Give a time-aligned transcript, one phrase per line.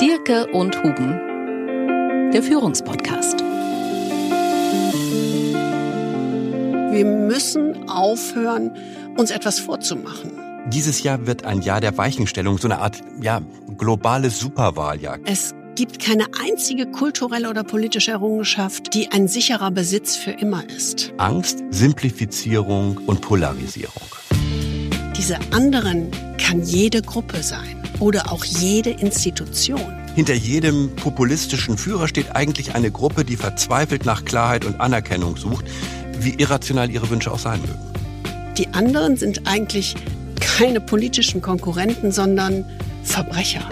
[0.00, 3.40] Dirke und Huben, der Führungspodcast.
[6.90, 8.70] Wir müssen aufhören,
[9.18, 10.32] uns etwas vorzumachen.
[10.70, 13.42] Dieses Jahr wird ein Jahr der Weichenstellung, so eine Art ja,
[13.76, 15.18] globales Superwahljahr.
[15.26, 21.12] Es gibt keine einzige kulturelle oder politische Errungenschaft, die ein sicherer Besitz für immer ist.
[21.18, 24.08] Angst, Simplifizierung und Polarisierung.
[25.14, 29.99] Diese anderen kann jede Gruppe sein oder auch jede Institution.
[30.14, 35.64] Hinter jedem populistischen Führer steht eigentlich eine Gruppe, die verzweifelt nach Klarheit und Anerkennung sucht,
[36.18, 37.78] wie irrational ihre Wünsche auch sein mögen.
[38.58, 39.94] Die anderen sind eigentlich
[40.40, 42.64] keine politischen Konkurrenten, sondern
[43.04, 43.66] Verbrecher.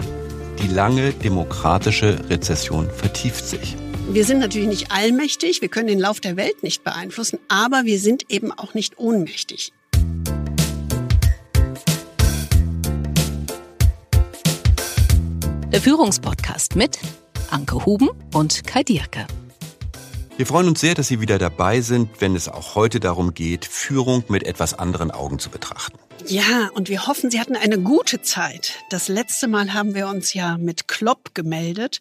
[0.63, 3.75] Die lange demokratische Rezession vertieft sich.
[4.11, 7.99] Wir sind natürlich nicht allmächtig, wir können den Lauf der Welt nicht beeinflussen, aber wir
[7.99, 9.71] sind eben auch nicht ohnmächtig.
[15.71, 16.97] Der Führungspodcast mit
[17.51, 19.27] Anke Huben und Kai Dierke.
[20.35, 23.65] Wir freuen uns sehr, dass Sie wieder dabei sind, wenn es auch heute darum geht,
[23.65, 25.99] Führung mit etwas anderen Augen zu betrachten.
[26.29, 28.75] Ja, und wir hoffen, Sie hatten eine gute Zeit.
[28.91, 31.99] Das letzte Mal haben wir uns ja mit Klopp gemeldet.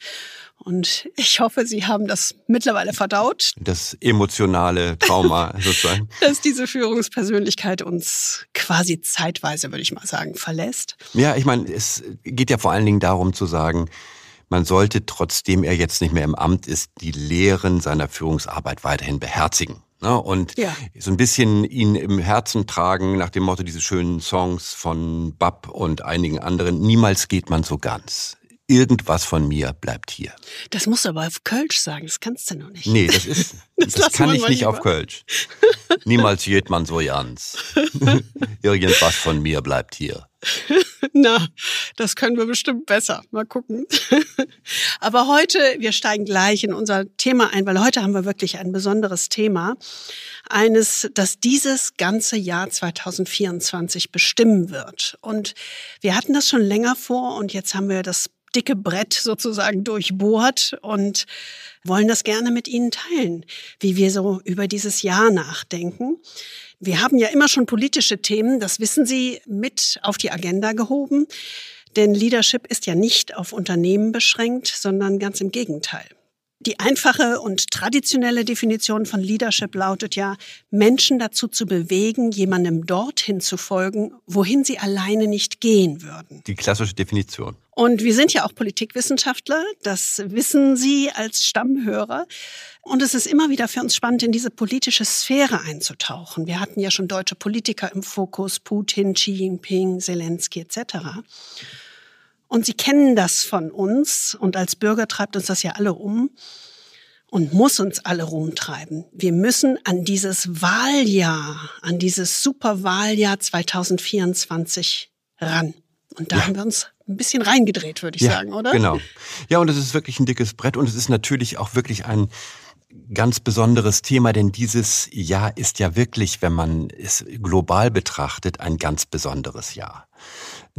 [0.59, 3.53] Und ich hoffe, Sie haben das mittlerweile verdaut.
[3.59, 6.11] Das emotionale Trauma sozusagen.
[6.21, 10.97] Dass diese Führungspersönlichkeit uns quasi zeitweise, würde ich mal sagen, verlässt.
[11.15, 13.89] Ja, ich meine, es geht ja vor allen Dingen darum zu sagen,
[14.51, 19.21] man sollte, trotzdem er jetzt nicht mehr im Amt ist, die Lehren seiner Führungsarbeit weiterhin
[19.21, 19.83] beherzigen.
[20.01, 20.17] Ne?
[20.17, 20.75] Und ja.
[20.99, 25.69] so ein bisschen ihn im Herzen tragen nach dem Motto diese schönen Songs von Bab
[25.69, 26.81] und einigen anderen.
[26.81, 28.39] Niemals geht man so ganz
[28.69, 30.33] irgendwas von mir bleibt hier.
[30.71, 32.87] Das musst du aber auf Kölsch sagen, das kannst du noch nicht.
[32.87, 34.71] Nee, das ist, das, das kann ich nicht lieber.
[34.71, 35.25] auf Kölsch.
[36.05, 37.57] Niemals geht man so ganz.
[38.63, 40.28] Irgendwas von mir bleibt hier.
[41.13, 41.49] Na,
[41.97, 43.23] das können wir bestimmt besser.
[43.31, 43.87] Mal gucken.
[45.01, 48.73] Aber heute, wir steigen gleich in unser Thema ein, weil heute haben wir wirklich ein
[48.73, 49.77] besonderes Thema.
[50.49, 55.19] Eines, das dieses ganze Jahr 2024 bestimmen wird.
[55.21, 55.55] Und
[56.01, 60.79] wir hatten das schon länger vor und jetzt haben wir das dicke Brett sozusagen durchbohrt
[60.83, 61.27] und
[61.85, 63.45] wollen das gerne mit Ihnen teilen,
[63.81, 66.17] wie wir so über dieses Jahr nachdenken.
[66.81, 71.27] Wir haben ja immer schon politische Themen, das wissen Sie, mit auf die Agenda gehoben.
[71.97, 76.07] Denn Leadership ist ja nicht auf Unternehmen beschränkt, sondern ganz im Gegenteil.
[76.69, 80.37] Die einfache und traditionelle Definition von Leadership lautet ja,
[80.71, 86.43] Menschen dazu zu bewegen, jemandem dorthin zu folgen, wohin sie alleine nicht gehen würden.
[86.47, 87.57] Die klassische Definition.
[87.75, 92.27] Und wir sind ja auch Politikwissenschaftler, das wissen Sie als Stammhörer.
[92.83, 96.47] Und es ist immer wieder für uns spannend, in diese politische Sphäre einzutauchen.
[96.47, 101.23] Wir hatten ja schon deutsche Politiker im Fokus, Putin, Xi Jinping, Zelensky etc.
[102.49, 106.31] Und sie kennen das von uns und als Bürger treibt uns das ja alle um
[107.31, 109.05] und muss uns alle rumtreiben.
[109.13, 115.75] Wir müssen an dieses Wahljahr, an dieses Superwahljahr 2024 ran.
[116.17, 116.47] Und da ja.
[116.47, 118.73] haben wir uns ein bisschen reingedreht, würde ich ja, sagen, oder?
[118.73, 118.99] Genau.
[119.49, 122.29] Ja, und es ist wirklich ein dickes Brett und es ist natürlich auch wirklich ein
[123.13, 128.79] ganz besonderes Thema, denn dieses Jahr ist ja wirklich, wenn man es global betrachtet, ein
[128.79, 130.09] ganz besonderes Jahr.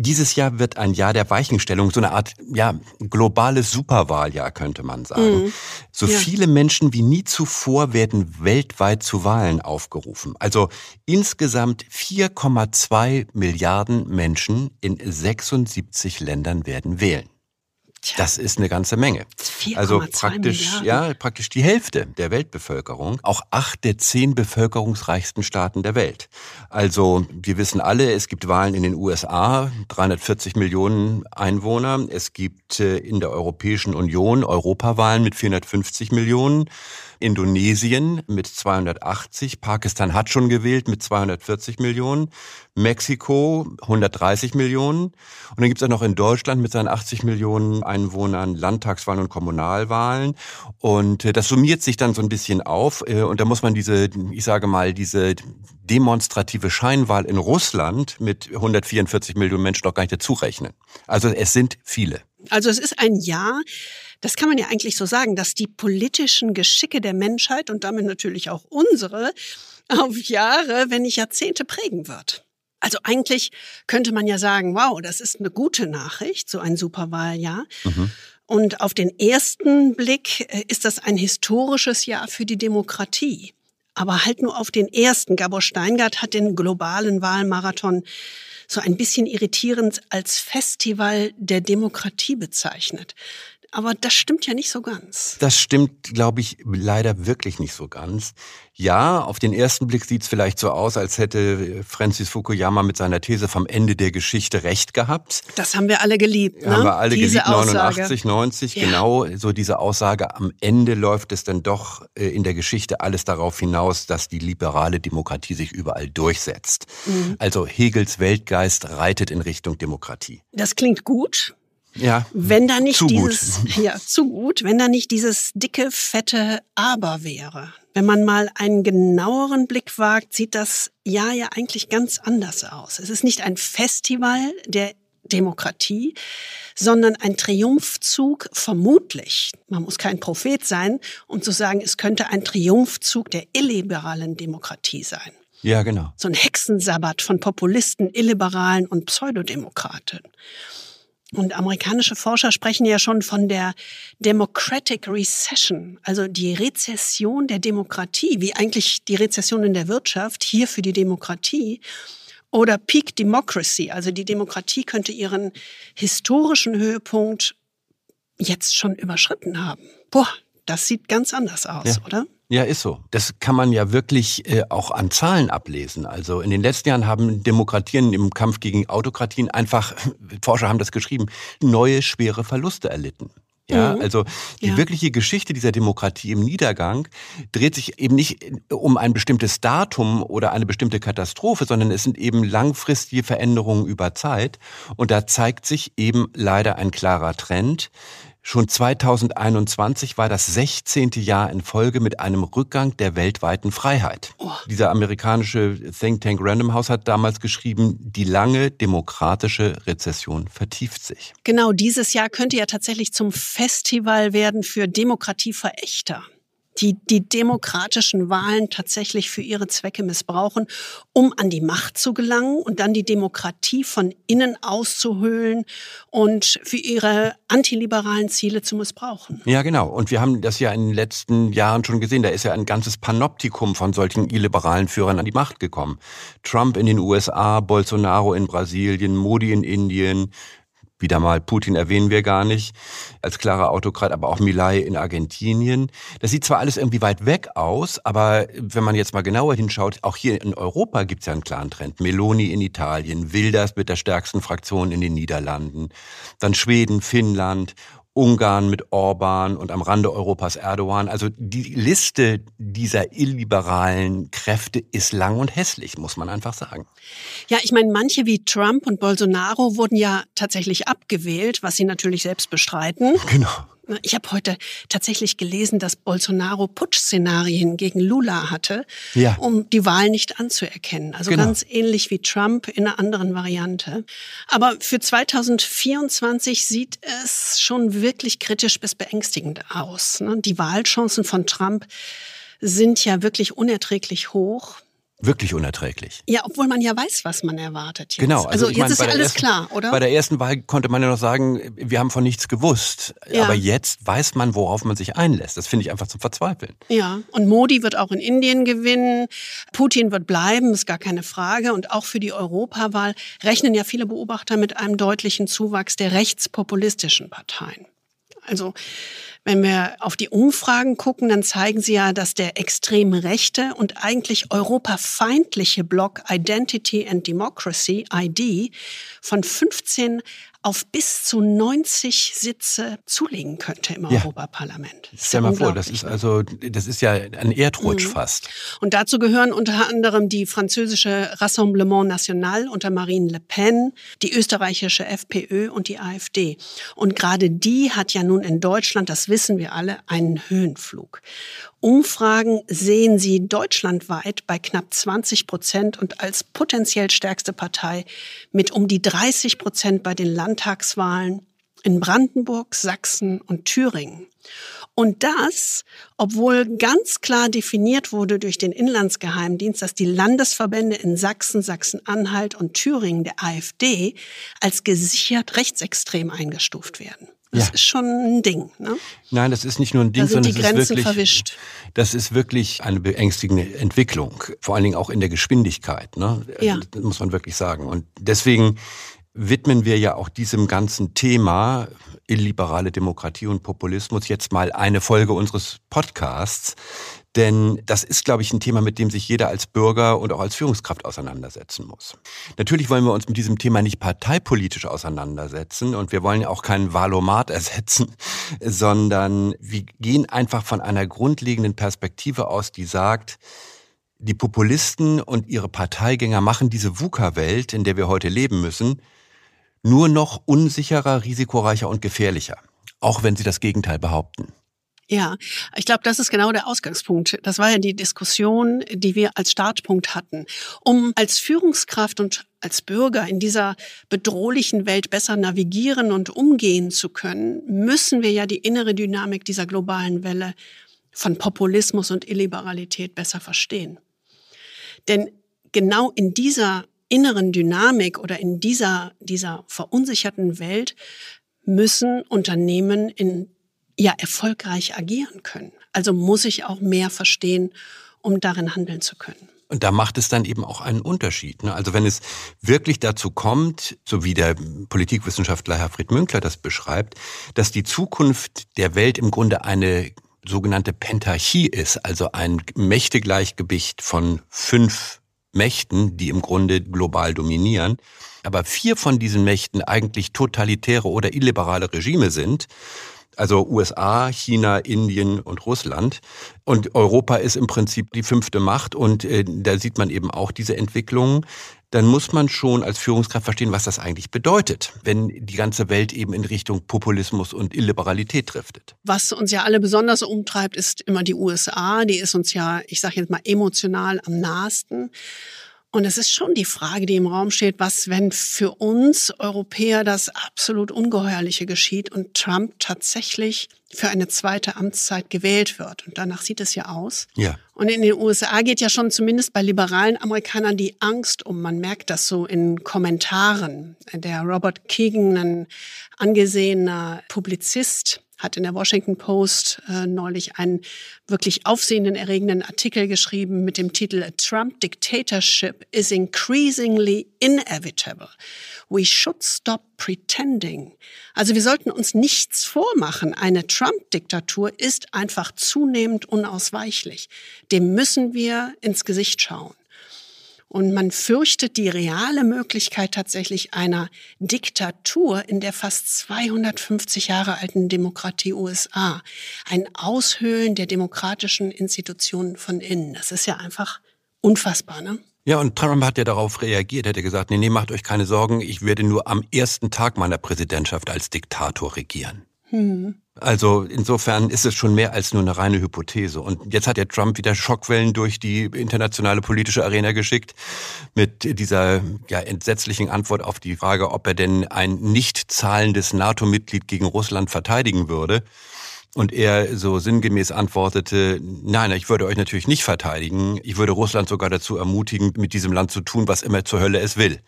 [0.01, 5.03] Dieses Jahr wird ein Jahr der Weichenstellung, so eine Art ja, globales Superwahljahr, könnte man
[5.03, 5.43] sagen.
[5.43, 5.53] Mhm.
[5.91, 6.17] So ja.
[6.17, 10.35] viele Menschen wie nie zuvor werden weltweit zu Wahlen aufgerufen.
[10.39, 10.69] Also
[11.05, 17.27] insgesamt 4,2 Milliarden Menschen in 76 Ländern werden wählen.
[18.01, 18.15] Tja.
[18.17, 19.25] Das ist eine ganze Menge.
[19.75, 20.85] Also praktisch, Milliarden.
[20.85, 23.19] ja, praktisch die Hälfte der Weltbevölkerung.
[23.23, 26.29] Auch acht der zehn bevölkerungsreichsten Staaten der Welt.
[26.69, 32.07] Also, wir wissen alle, es gibt Wahlen in den USA, 340 Millionen Einwohner.
[32.09, 36.69] Es gibt äh, in der Europäischen Union Europawahlen mit 450 Millionen.
[37.19, 42.29] Indonesien mit 280, Pakistan hat schon gewählt mit 240 Millionen,
[42.75, 45.15] Mexiko 130 Millionen und
[45.57, 50.35] dann gibt es auch noch in Deutschland mit seinen 80 Millionen Einwohnern Landtagswahlen und Kommunalwahlen
[50.79, 53.73] und äh, das summiert sich dann so ein bisschen auf äh, und da muss man
[53.73, 55.35] diese, ich sage mal, diese
[55.89, 60.73] demonstrative Scheinwahl in Russland mit 144 Millionen Menschen doch gar nicht dazu rechnen.
[61.07, 62.21] Also es sind viele.
[62.49, 63.59] Also es ist ein Jahr,
[64.21, 68.05] das kann man ja eigentlich so sagen, dass die politischen Geschicke der Menschheit und damit
[68.05, 69.31] natürlich auch unsere
[69.87, 72.45] auf Jahre, wenn nicht Jahrzehnte prägen wird.
[72.79, 73.51] Also eigentlich
[73.87, 77.65] könnte man ja sagen, wow, das ist eine gute Nachricht, so ein Superwahljahr.
[77.83, 78.11] Mhm.
[78.45, 83.53] Und auf den ersten Blick äh, ist das ein historisches Jahr für die Demokratie.
[83.95, 85.35] Aber halt nur auf den ersten.
[85.35, 88.03] Gabor Steingart hat den globalen Wahlmarathon
[88.67, 93.13] so ein bisschen irritierend als Festival der Demokratie bezeichnet.
[93.71, 95.37] Aber das stimmt ja nicht so ganz.
[95.39, 98.31] Das stimmt, glaube ich, leider wirklich nicht so ganz.
[98.73, 102.97] Ja, auf den ersten Blick sieht es vielleicht so aus, als hätte Francis Fukuyama mit
[102.97, 105.43] seiner These vom Ende der Geschichte recht gehabt.
[105.55, 106.63] Das haben wir alle geliebt.
[106.65, 106.71] Ne?
[106.71, 108.01] Haben wir alle Diese geliebt, Aussage.
[108.01, 108.85] 89, 90, Ja.
[108.85, 109.27] genau.
[109.35, 113.59] So diese Aussage, am Ende läuft es dann doch äh, in der Geschichte alles darauf
[113.59, 116.85] hinaus, dass die liberale Demokratie sich überall durchsetzt.
[117.05, 117.35] Mhm.
[117.37, 120.41] Also Hegels Weltgeist reitet in Richtung Demokratie.
[120.53, 121.55] Das klingt gut.
[121.95, 123.31] Ja, Wenn da nicht Zu gut.
[123.31, 127.73] dieses, ja, zu gut, wenn da nicht dieses dicke, fette Aber wäre.
[127.93, 132.99] Wenn man mal einen genaueren Blick wagt, sieht das Jahr ja eigentlich ganz anders aus.
[132.99, 134.93] Es ist nicht ein Festival der
[135.23, 136.13] Demokratie,
[136.75, 139.51] sondern ein Triumphzug vermutlich.
[139.67, 145.03] Man muss kein Prophet sein, um zu sagen, es könnte ein Triumphzug der illiberalen Demokratie
[145.03, 145.31] sein.
[145.61, 146.13] ja, genau.
[146.15, 150.21] So ein Hexensabbat von Populisten, Illiberalen und Pseudodemokraten.
[151.33, 153.73] Und amerikanische Forscher sprechen ja schon von der
[154.17, 160.67] Democratic Recession, also die Rezession der Demokratie, wie eigentlich die Rezession in der Wirtschaft, hier
[160.67, 161.81] für die Demokratie.
[162.51, 165.51] Oder Peak Democracy, also die Demokratie könnte ihren
[165.93, 167.55] historischen Höhepunkt
[168.39, 169.83] jetzt schon überschritten haben.
[170.09, 170.27] Boah,
[170.69, 172.05] das sieht ganz anders aus, Ja.
[172.05, 172.25] oder?
[172.51, 172.99] Ja, ist so.
[173.11, 176.07] Das kann man ja wirklich äh, auch an Zahlen ablesen.
[176.07, 179.93] Also in den letzten Jahren haben Demokratien im Kampf gegen Autokratien einfach,
[180.43, 181.27] Forscher haben das geschrieben,
[181.61, 183.29] neue schwere Verluste erlitten.
[183.69, 184.01] Ja, Mhm.
[184.01, 184.23] also
[184.63, 184.77] die Ja.
[184.77, 187.07] wirkliche Geschichte dieser Demokratie im Niedergang
[187.51, 188.43] dreht sich eben nicht
[188.73, 194.15] um ein bestimmtes Datum oder eine bestimmte Katastrophe, sondern es sind eben langfristige Veränderungen über
[194.15, 194.57] Zeit.
[194.95, 197.91] Und da zeigt sich eben leider ein klarer Trend.
[198.41, 201.11] Schon 2021 war das 16.
[201.15, 204.33] Jahr in Folge mit einem Rückgang der weltweiten Freiheit.
[204.37, 204.51] Oh.
[204.67, 211.33] Dieser amerikanische Think Tank Random House hat damals geschrieben, die lange demokratische Rezession vertieft sich.
[211.43, 216.23] Genau, dieses Jahr könnte ja tatsächlich zum Festival werden für Demokratieverächter,
[216.81, 220.67] die die demokratischen Wahlen tatsächlich für ihre Zwecke missbrauchen,
[221.13, 225.65] um an die Macht zu gelangen und dann die Demokratie von innen auszuhöhlen
[226.09, 229.41] und für ihre antiliberalen Ziele zu missbrauchen.
[229.45, 229.87] Ja, genau.
[229.87, 232.23] Und wir haben das ja in den letzten Jahren schon gesehen.
[232.23, 235.99] Da ist ja ein ganzes Panoptikum von solchen illiberalen Führern an die Macht gekommen.
[236.43, 240.31] Trump in den USA, Bolsonaro in Brasilien, Modi in Indien.
[240.99, 242.75] Wieder mal Putin erwähnen wir gar nicht
[243.21, 245.89] als klarer Autokrat, aber auch Milei in Argentinien.
[246.19, 249.99] Das sieht zwar alles irgendwie weit weg aus, aber wenn man jetzt mal genauer hinschaut,
[250.01, 252.01] auch hier in Europa gibt es ja einen klaren Trend.
[252.01, 255.89] Meloni in Italien, Wilders mit der stärksten Fraktion in den Niederlanden,
[256.39, 257.75] dann Schweden, Finnland
[258.13, 261.07] Ungarn mit Orban und am Rande Europas Erdogan.
[261.07, 266.85] Also die Liste dieser illiberalen Kräfte ist lang und hässlich, muss man einfach sagen.
[267.47, 272.23] Ja, ich meine, manche wie Trump und Bolsonaro wurden ja tatsächlich abgewählt, was sie natürlich
[272.23, 273.15] selbst bestreiten.
[273.29, 273.49] Genau.
[274.01, 274.57] Ich habe heute
[274.89, 279.35] tatsächlich gelesen, dass Bolsonaro Putsch-Szenarien gegen Lula hatte, Ja.
[279.39, 281.15] um die Wahl nicht anzuerkennen.
[281.15, 281.45] Also Genau.
[281.45, 284.03] ganz ähnlich wie Trump in einer anderen Variante.
[284.47, 290.19] Aber für 2024 sieht es schon wirklich kritisch bis beängstigend aus.
[290.21, 290.37] ne?
[290.39, 291.85] Die Wahlchancen von Trump
[292.61, 294.75] sind ja wirklich unerträglich hoch.
[295.21, 296.21] Wirklich unerträglich.
[296.27, 298.19] Ja, obwohl man ja weiß, was man erwartet jetzt.
[298.19, 298.45] Genau.
[298.45, 299.91] Also, ich jetzt meine, ist ja alles ersten, klar, oder?
[299.91, 303.13] Bei der ersten Wahl konnte man ja noch sagen, wir haben von nichts gewusst.
[303.29, 303.43] Ja.
[303.43, 305.57] Aber jetzt weiß man, worauf man sich einlässt.
[305.57, 306.73] Das finde ich einfach zum Verzweifeln.
[306.87, 309.27] Ja, und Modi wird auch in Indien gewinnen.
[309.73, 311.73] Putin wird bleiben, ist gar keine Frage.
[311.73, 317.29] Und auch für die Europawahl rechnen ja viele Beobachter mit einem deutlichen Zuwachs der rechtspopulistischen
[317.29, 317.87] Parteien.
[318.45, 318.73] Also,
[319.49, 324.05] wenn wir auf die Umfragen gucken, dann zeigen sie ja, dass der extrem rechte und
[324.05, 328.71] eigentlich europafeindliche Block Identity and Democracy, ID,
[329.23, 330.21] von 15
[330.61, 334.19] auf bis zu 90 Sitze zulegen könnte im Ja.
[334.19, 335.09] Europaparlament.
[335.17, 338.49] Stell ja mal vor, das ist also, das ist ja ein Erdrutsch fast.
[338.81, 345.05] Und dazu gehören unter anderem die französische Rassemblement National unter Marine Le Pen, die österreichische
[345.05, 346.57] FPÖ und die AfD.
[346.95, 351.21] Und gerade die hat ja nun in Deutschland, das wissen wir alle, einen Höhenflug.
[351.81, 358.03] Umfragen sehen sie deutschlandweit bei knapp 20 Prozent und als potenziell stärkste Partei
[358.51, 360.27] mit um die 30 Prozent bei den
[360.59, 361.45] Landtagswahlen
[361.83, 364.27] in Brandenburg, Sachsen und Thüringen.
[364.95, 365.85] Und das,
[366.17, 372.73] obwohl ganz klar definiert wurde durch den Inlandsgeheimdienst, dass die Landesverbände in Sachsen, Sachsen-Anhalt und
[372.73, 374.15] Thüringen der AfD
[374.59, 377.29] als gesichert rechtsextrem eingestuft werden.
[377.51, 377.73] Das Ja.
[377.75, 378.71] ist schon ein Ding.
[378.77, 378.97] Ne?
[379.31, 381.03] Nein, das ist nicht nur ein Ding, Da sind die sondern es Grenzen ist wirklich,
[381.15, 381.57] verwischt.
[381.93, 386.17] das ist wirklich eine beängstigende Entwicklung, vor allen Dingen auch in der Geschwindigkeit.
[386.17, 386.45] Ne?
[386.59, 386.77] Ja.
[386.91, 387.87] Das muss man wirklich sagen.
[387.87, 388.77] Und deswegen
[389.33, 391.87] widmen wir ja auch diesem ganzen Thema
[392.27, 396.75] illiberale Demokratie und Populismus jetzt mal eine Folge unseres Podcasts.
[397.35, 400.39] Denn das ist, glaube ich, ein Thema, mit dem sich jeder als Bürger und auch
[400.39, 402.17] als Führungskraft auseinandersetzen muss.
[402.57, 406.91] Natürlich wollen wir uns mit diesem Thema nicht parteipolitisch auseinandersetzen und wir wollen auch keinen
[406.91, 408.15] Valomat ersetzen,
[408.61, 413.37] sondern wir gehen einfach von einer grundlegenden Perspektive aus, die sagt,
[414.17, 419.01] die Populisten und ihre Parteigänger machen diese VUCA-Welt, in der wir heute leben müssen,
[419.83, 422.57] nur noch unsicherer, risikoreicher und gefährlicher.
[422.99, 424.53] Auch wenn sie das Gegenteil behaupten.
[425.11, 425.37] Ja,
[425.75, 427.39] ich glaube, das ist genau der Ausgangspunkt.
[427.41, 430.45] Das war ja die Diskussion, die wir als Startpunkt hatten.
[430.85, 433.75] Um als Führungskraft und als Bürger in dieser
[434.09, 439.65] bedrohlichen Welt besser navigieren und umgehen zu können, müssen wir ja die innere Dynamik dieser
[439.65, 440.53] globalen Welle
[441.11, 443.99] von Populismus und Illiberalität besser verstehen.
[445.07, 445.31] Denn
[445.71, 450.95] genau in dieser inneren Dynamik oder in dieser, dieser verunsicherten Welt
[451.65, 453.49] müssen Unternehmen in
[453.99, 455.73] ja erfolgreich agieren können.
[455.91, 457.73] Also muss ich auch mehr verstehen,
[458.21, 459.49] um darin handeln zu können.
[459.67, 461.63] Und da macht es dann eben auch einen Unterschied.
[461.63, 461.73] Ne?
[461.73, 462.21] Also wenn es
[462.61, 464.55] wirklich dazu kommt, so wie der
[464.89, 467.15] Politikwissenschaftler Herfried Münkler das beschreibt,
[467.53, 470.11] dass die Zukunft der Welt im Grunde eine
[470.43, 475.21] sogenannte Pentarchie ist, also ein Mächtegleichgewicht von fünf
[475.59, 477.97] Mächten, die im Grunde global dominieren,
[478.43, 482.67] aber vier von diesen Mächten eigentlich totalitäre oder illiberale Regime sind,
[483.39, 486.19] also USA, China, Indien und Russland.
[486.65, 490.51] Und Europa ist im Prinzip die fünfte Macht und äh, da sieht man eben auch
[490.51, 491.45] diese Entwicklung.
[491.91, 496.13] Dann muss man schon als Führungskraft verstehen, was das eigentlich bedeutet, wenn die ganze Welt
[496.13, 498.95] eben in Richtung Populismus und Illiberalität driftet.
[499.03, 502.05] Was uns ja alle besonders umtreibt, ist immer die USA.
[502.05, 505.09] Die ist uns ja, ich sage jetzt mal, emotional am nahesten.
[505.91, 510.03] Und es ist schon die Frage, die im Raum steht, was, wenn für uns Europäer
[510.03, 516.05] das absolut Ungeheuerliche geschieht und Trump tatsächlich für eine zweite Amtszeit gewählt wird.
[516.05, 517.27] Und danach sieht es ja aus.
[517.35, 517.57] Ja.
[517.73, 521.59] Und in den USA geht ja schon zumindest bei liberalen Amerikanern die Angst um.
[521.59, 523.95] Man merkt das so in Kommentaren.
[524.13, 525.67] Der Robert Keegan, ein
[526.17, 530.81] angesehener Publizist, hat in der Washington Post äh, neulich einen
[531.27, 538.29] wirklich aufsehenden erregenden Artikel geschrieben mit dem Titel A Trump Dictatorship is increasingly inevitable.
[538.89, 540.93] We should stop pretending.
[541.35, 543.33] Also wir sollten uns nichts vormachen.
[543.35, 547.29] Eine Trump-Diktatur ist einfach zunehmend unausweichlich.
[547.71, 549.75] Dem müssen wir ins Gesicht schauen.
[550.69, 554.07] Und man fürchtet die reale Möglichkeit tatsächlich einer
[554.37, 559.21] Diktatur in der fast 250 Jahre alten Demokratie USA.
[559.65, 563.15] Ein Aushöhlen der demokratischen Institutionen von innen.
[563.15, 563.99] Das ist ja einfach
[564.41, 565.17] unfassbar, ne?
[565.45, 568.61] Ja, und Trump hat ja darauf reagiert, hätte gesagt, nee, nee, macht euch keine Sorgen,
[568.61, 572.43] ich werde nur am ersten Tag meiner Präsidentschaft als Diktator regieren.
[572.65, 573.15] Hm.
[573.41, 576.41] Also insofern ist es schon mehr als nur eine reine Hypothese.
[576.41, 580.53] Und jetzt hat der Trump wieder Schockwellen durch die internationale politische Arena geschickt
[581.15, 586.87] mit dieser ja, entsetzlichen Antwort auf die Frage, ob er denn ein nicht zahlendes NATO-Mitglied
[586.87, 588.43] gegen Russland verteidigen würde.
[589.15, 593.59] Und er so sinngemäß antwortete, nein, ich würde euch natürlich nicht verteidigen.
[593.63, 596.99] Ich würde Russland sogar dazu ermutigen, mit diesem Land zu tun, was immer zur Hölle
[596.99, 597.39] es will.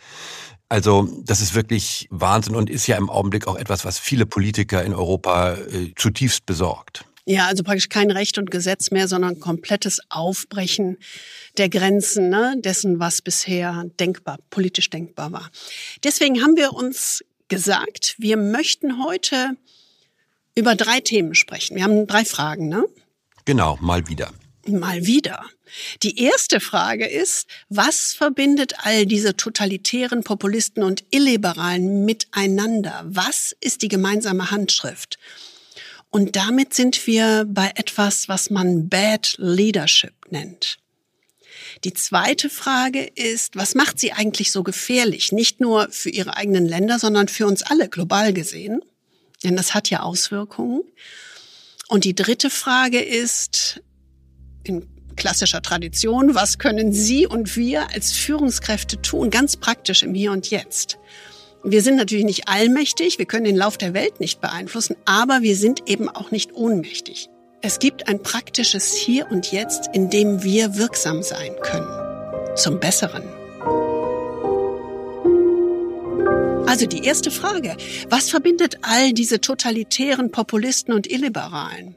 [0.71, 4.81] Also das ist wirklich Wahnsinn und ist ja im Augenblick auch etwas, was viele Politiker
[4.85, 7.03] in Europa äh, zutiefst besorgt.
[7.25, 10.97] Ja, also praktisch kein Recht und Gesetz mehr, sondern komplettes Aufbrechen
[11.57, 15.49] der Grenzen ne, dessen, was bisher denkbar, politisch denkbar war.
[16.05, 19.57] Deswegen haben wir uns gesagt, wir möchten heute
[20.55, 21.75] über drei Themen sprechen.
[21.75, 22.85] Wir haben drei Fragen, ne?
[23.43, 24.31] Genau, mal wieder.
[24.67, 25.45] Mal wieder.
[26.03, 33.03] Die erste Frage ist, was verbindet all diese totalitären Populisten und Illiberalen miteinander?
[33.05, 35.17] Was ist die gemeinsame Handschrift?
[36.11, 40.77] Und damit sind wir bei etwas, was man Bad Leadership nennt.
[41.83, 45.31] Die zweite Frage ist, was macht sie eigentlich so gefährlich?
[45.31, 48.81] Nicht nur für ihre eigenen Länder, sondern für uns alle global gesehen.
[49.43, 50.83] Denn das hat ja Auswirkungen.
[51.87, 53.81] Und die dritte Frage ist,
[54.63, 60.31] in klassischer Tradition, was können Sie und wir als Führungskräfte tun, ganz praktisch im Hier
[60.31, 60.97] und Jetzt?
[61.63, 65.55] Wir sind natürlich nicht allmächtig, wir können den Lauf der Welt nicht beeinflussen, aber wir
[65.55, 67.29] sind eben auch nicht ohnmächtig.
[67.61, 72.55] Es gibt ein praktisches Hier und Jetzt, in dem wir wirksam sein können.
[72.55, 73.23] Zum Besseren.
[76.65, 77.77] Also die erste Frage,
[78.09, 81.95] was verbindet all diese totalitären Populisten und Illiberalen?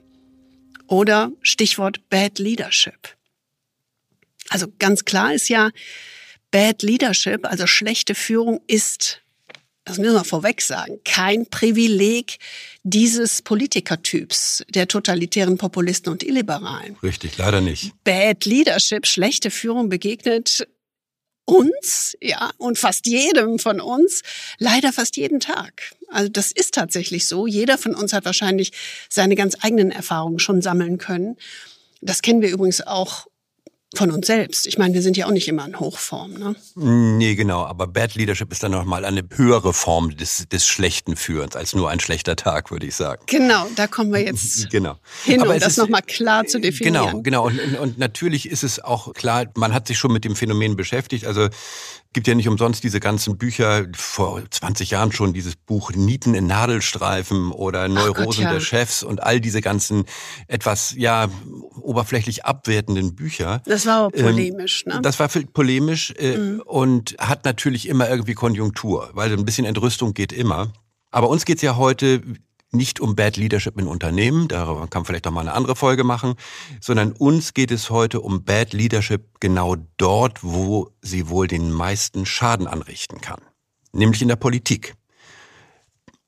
[0.86, 3.16] Oder Stichwort Bad Leadership.
[4.50, 5.70] Also ganz klar ist ja,
[6.50, 9.22] Bad Leadership, also schlechte Führung, ist,
[9.84, 12.38] das müssen wir vorweg sagen, kein Privileg
[12.84, 16.96] dieses Politikertyps der totalitären Populisten und Illiberalen.
[17.02, 17.92] Richtig, leider nicht.
[18.04, 20.68] Bad Leadership, schlechte Führung begegnet
[21.44, 24.22] uns, ja, und fast jedem von uns,
[24.58, 25.92] leider fast jeden Tag.
[26.08, 27.46] Also das ist tatsächlich so.
[27.46, 28.72] Jeder von uns hat wahrscheinlich
[29.08, 31.36] seine ganz eigenen Erfahrungen schon sammeln können.
[32.00, 33.26] Das kennen wir übrigens auch
[33.94, 34.66] von uns selbst.
[34.66, 36.34] Ich meine, wir sind ja auch nicht immer in Hochform.
[36.34, 36.54] Ne?
[36.74, 37.64] Nee, genau.
[37.64, 41.90] Aber Bad Leadership ist dann nochmal eine höhere Form des, des schlechten Führens als nur
[41.90, 43.22] ein schlechter Tag, würde ich sagen.
[43.26, 44.96] Genau, da kommen wir jetzt genau.
[45.24, 47.22] hin, um das nochmal klar zu definieren.
[47.22, 47.46] Genau, genau.
[47.46, 51.26] Und, und natürlich ist es auch klar, man hat sich schon mit dem Phänomen beschäftigt.
[51.26, 51.48] Also
[52.14, 56.46] gibt ja nicht umsonst diese ganzen Bücher, vor 20 Jahren schon dieses Buch Nieten in
[56.46, 58.52] Nadelstreifen oder Neurosen Gott, ja.
[58.52, 60.04] der Chefs und all diese ganzen
[60.48, 61.28] etwas, ja,
[61.80, 63.60] oberflächlich abwertenden Bücher.
[63.66, 65.00] Das war ähm, polemisch, ne?
[65.02, 66.60] Das war polemisch äh, mhm.
[66.60, 70.72] und hat natürlich immer irgendwie Konjunktur, weil ein bisschen Entrüstung geht immer.
[71.10, 72.22] Aber uns geht's ja heute
[72.74, 76.04] nicht um Bad Leadership in Unternehmen, darüber kann man vielleicht auch mal eine andere Folge
[76.04, 76.34] machen,
[76.80, 82.26] sondern uns geht es heute um Bad Leadership genau dort, wo sie wohl den meisten
[82.26, 83.40] Schaden anrichten kann,
[83.92, 84.94] nämlich in der Politik.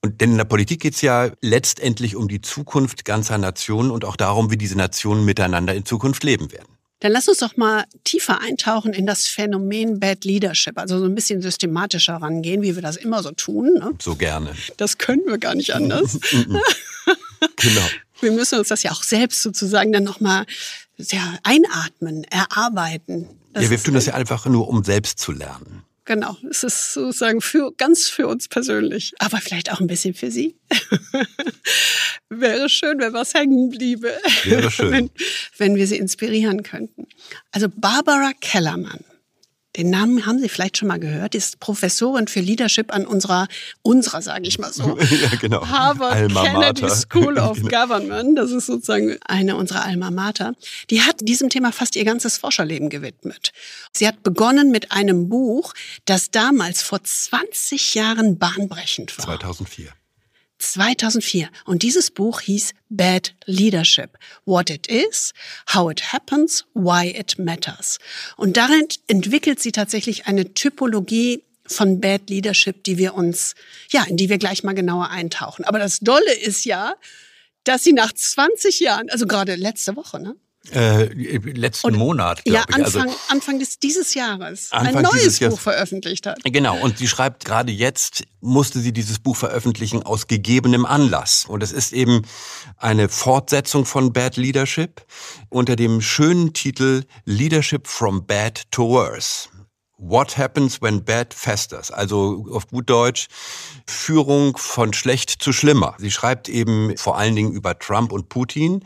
[0.02, 4.04] Und denn in der Politik geht es ja letztendlich um die Zukunft ganzer Nationen und
[4.04, 6.75] auch darum, wie diese Nationen miteinander in Zukunft leben werden.
[7.00, 11.14] Dann lass uns doch mal tiefer eintauchen in das Phänomen Bad Leadership, also so ein
[11.14, 13.74] bisschen systematischer rangehen, wie wir das immer so tun.
[13.74, 13.92] Ne?
[14.00, 14.54] So gerne.
[14.78, 16.18] Das können wir gar nicht anders.
[17.56, 17.86] genau.
[18.20, 20.46] Wir müssen uns das ja auch selbst sozusagen dann nochmal
[20.96, 23.28] ja, einatmen, erarbeiten.
[23.52, 25.82] Das ja, wir tun das ja einfach nur, um selbst zu lernen.
[26.06, 30.30] Genau, es ist sozusagen für, ganz für uns persönlich, aber vielleicht auch ein bisschen für
[30.30, 30.56] Sie.
[32.28, 34.12] Wäre schön, wenn was hängen bliebe.
[34.44, 34.90] Wäre schön.
[34.92, 35.10] Wenn,
[35.58, 37.06] wenn wir Sie inspirieren könnten.
[37.50, 39.04] Also Barbara Kellermann
[39.76, 41.34] den Namen haben Sie vielleicht schon mal gehört.
[41.34, 43.48] Die ist Professorin für Leadership an unserer,
[43.82, 45.66] unserer, sage ich mal so, ja, genau.
[45.66, 46.88] Harvard Kennedy.
[46.90, 47.68] School of genau.
[47.68, 48.38] Government.
[48.38, 50.54] Das ist sozusagen eine unserer Alma Mater.
[50.90, 53.52] Die hat diesem Thema fast ihr ganzes Forscherleben gewidmet.
[53.92, 59.26] Sie hat begonnen mit einem Buch, das damals vor 20 Jahren bahnbrechend war.
[59.26, 59.92] 2004.
[60.72, 61.48] 2004.
[61.64, 64.18] Und dieses Buch hieß Bad Leadership.
[64.44, 65.32] What it is,
[65.74, 67.98] how it happens, why it matters.
[68.36, 73.54] Und darin entwickelt sie tatsächlich eine Typologie von Bad Leadership, die wir uns,
[73.90, 75.64] ja, in die wir gleich mal genauer eintauchen.
[75.64, 76.94] Aber das Dolle ist ja,
[77.64, 80.36] dass sie nach 20 Jahren, also gerade letzte Woche, ne?
[80.72, 82.74] Äh, letzten und, Monat, glaube ja, ich.
[82.74, 86.38] Also Anfang, also, Anfang des, dieses Jahres Anfang ein neues Buch veröffentlicht hat.
[86.44, 91.44] Genau, und sie schreibt gerade jetzt, musste sie dieses Buch veröffentlichen aus gegebenem Anlass.
[91.46, 92.22] Und es ist eben
[92.78, 95.04] eine Fortsetzung von Bad Leadership
[95.48, 99.48] unter dem schönen Titel Leadership from Bad to Worse.
[99.98, 101.90] What happens when bad festers?
[101.90, 103.28] Also auf gut Deutsch,
[103.86, 105.94] Führung von schlecht zu schlimmer.
[105.98, 108.84] Sie schreibt eben vor allen Dingen über Trump und Putin,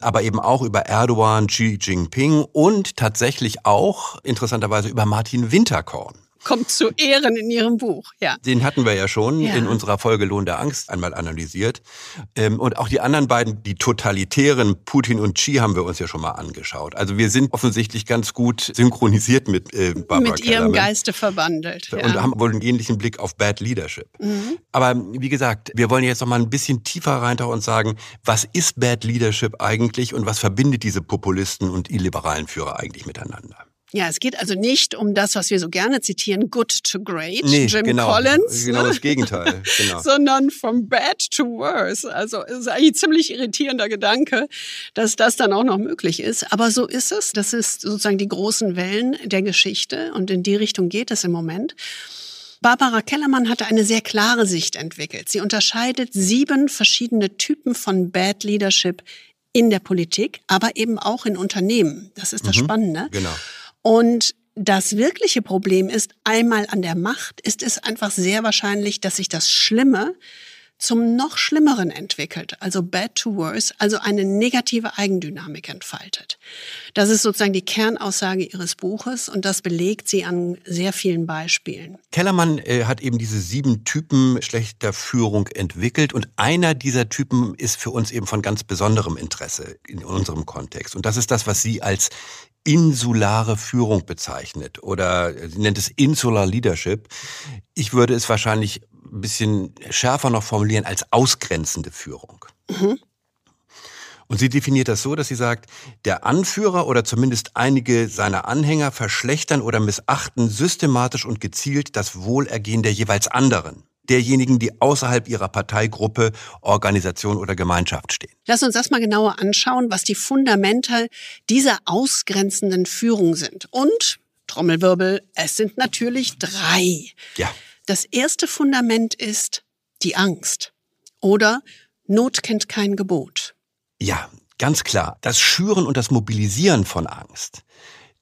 [0.00, 6.70] aber eben auch über Erdogan, Xi Jinping und tatsächlich auch interessanterweise über Martin Winterkorn kommt
[6.70, 8.12] zu Ehren in Ihrem Buch.
[8.20, 8.36] Ja.
[8.46, 9.54] Den hatten wir ja schon ja.
[9.54, 11.82] in unserer Folge Lohn der Angst einmal analysiert.
[12.36, 16.06] Ähm, und auch die anderen beiden, die totalitären Putin und Xi, haben wir uns ja
[16.06, 16.94] schon mal angeschaut.
[16.94, 21.88] Also wir sind offensichtlich ganz gut synchronisiert mit äh, Barbara Mit Ihrem Geiste verbandelt.
[21.90, 22.04] Ja.
[22.04, 24.08] Und haben wohl einen ähnlichen Blick auf Bad Leadership.
[24.20, 24.58] Mhm.
[24.70, 28.46] Aber wie gesagt, wir wollen jetzt noch mal ein bisschen tiefer reintauchen und sagen, was
[28.52, 33.66] ist Bad Leadership eigentlich und was verbindet diese Populisten und illiberalen Führer eigentlich miteinander?
[33.96, 37.42] Ja, es geht also nicht um das, was wir so gerne zitieren, good to great,
[37.44, 38.66] nee, Jim genau, Collins.
[38.66, 39.62] Genau das Gegenteil.
[39.78, 40.00] Genau.
[40.00, 42.12] sondern from bad to worse.
[42.12, 44.48] Also es ist eigentlich ein ziemlich irritierender Gedanke,
[44.94, 46.52] dass das dann auch noch möglich ist.
[46.52, 47.32] Aber so ist es.
[47.32, 51.32] Das ist sozusagen die großen Wellen der Geschichte und in die Richtung geht es im
[51.32, 51.74] Moment.
[52.60, 55.28] Barbara Kellermann hatte eine sehr klare Sicht entwickelt.
[55.28, 59.02] Sie unterscheidet sieben verschiedene Typen von Bad Leadership
[59.52, 62.10] in der Politik, aber eben auch in Unternehmen.
[62.14, 63.08] Das ist das mhm, Spannende.
[63.10, 63.34] Genau.
[63.86, 69.14] Und das wirkliche Problem ist, einmal an der Macht ist es einfach sehr wahrscheinlich, dass
[69.14, 70.16] sich das Schlimme
[70.76, 76.40] zum noch Schlimmeren entwickelt, also bad to worse, also eine negative Eigendynamik entfaltet.
[76.94, 81.96] Das ist sozusagen die Kernaussage Ihres Buches und das belegt sie an sehr vielen Beispielen.
[82.10, 87.76] Kellermann äh, hat eben diese sieben Typen schlechter Führung entwickelt und einer dieser Typen ist
[87.76, 91.62] für uns eben von ganz besonderem Interesse in unserem Kontext und das ist das, was
[91.62, 92.10] Sie als
[92.66, 97.08] insulare Führung bezeichnet oder sie nennt es Insular Leadership.
[97.74, 102.44] Ich würde es wahrscheinlich ein bisschen schärfer noch formulieren als ausgrenzende Führung.
[102.68, 102.98] Mhm.
[104.28, 105.70] Und sie definiert das so, dass sie sagt,
[106.04, 112.82] der Anführer oder zumindest einige seiner Anhänger verschlechtern oder missachten systematisch und gezielt das Wohlergehen
[112.82, 118.32] der jeweils anderen derjenigen, die außerhalb ihrer Parteigruppe, Organisation oder Gemeinschaft stehen.
[118.46, 121.08] Lass uns das mal genauer anschauen, was die Fundamente
[121.48, 123.68] dieser ausgrenzenden Führung sind.
[123.70, 127.10] Und, Trommelwirbel, es sind natürlich drei.
[127.36, 127.50] Ja.
[127.86, 129.62] Das erste Fundament ist
[130.02, 130.72] die Angst
[131.20, 131.62] oder
[132.08, 133.54] Not kennt kein Gebot.
[134.00, 135.18] Ja, ganz klar.
[135.22, 137.62] Das Schüren und das Mobilisieren von Angst,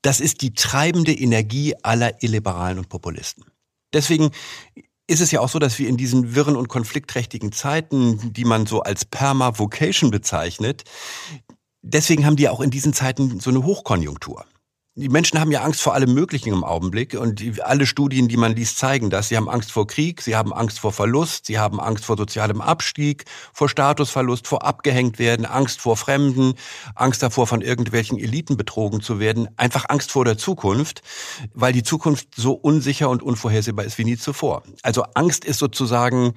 [0.03, 3.45] das ist die treibende Energie aller Illiberalen und Populisten.
[3.93, 4.31] Deswegen
[5.07, 8.67] ist es ja auch so, dass wir in diesen wirren und konfliktträchtigen Zeiten, die man
[8.67, 10.85] so als Perma-Vocation bezeichnet,
[11.83, 14.45] deswegen haben die auch in diesen Zeiten so eine Hochkonjunktur.
[14.97, 18.37] Die Menschen haben ja Angst vor allem Möglichen im Augenblick und die, alle Studien, die
[18.37, 19.29] man liest, zeigen das.
[19.29, 22.61] Sie haben Angst vor Krieg, sie haben Angst vor Verlust, sie haben Angst vor sozialem
[22.61, 26.55] Abstieg, vor Statusverlust, vor abgehängt werden, Angst vor Fremden,
[26.95, 31.03] Angst davor, von irgendwelchen Eliten betrogen zu werden, einfach Angst vor der Zukunft,
[31.55, 34.63] weil die Zukunft so unsicher und unvorhersehbar ist wie nie zuvor.
[34.85, 36.35] Also Angst ist sozusagen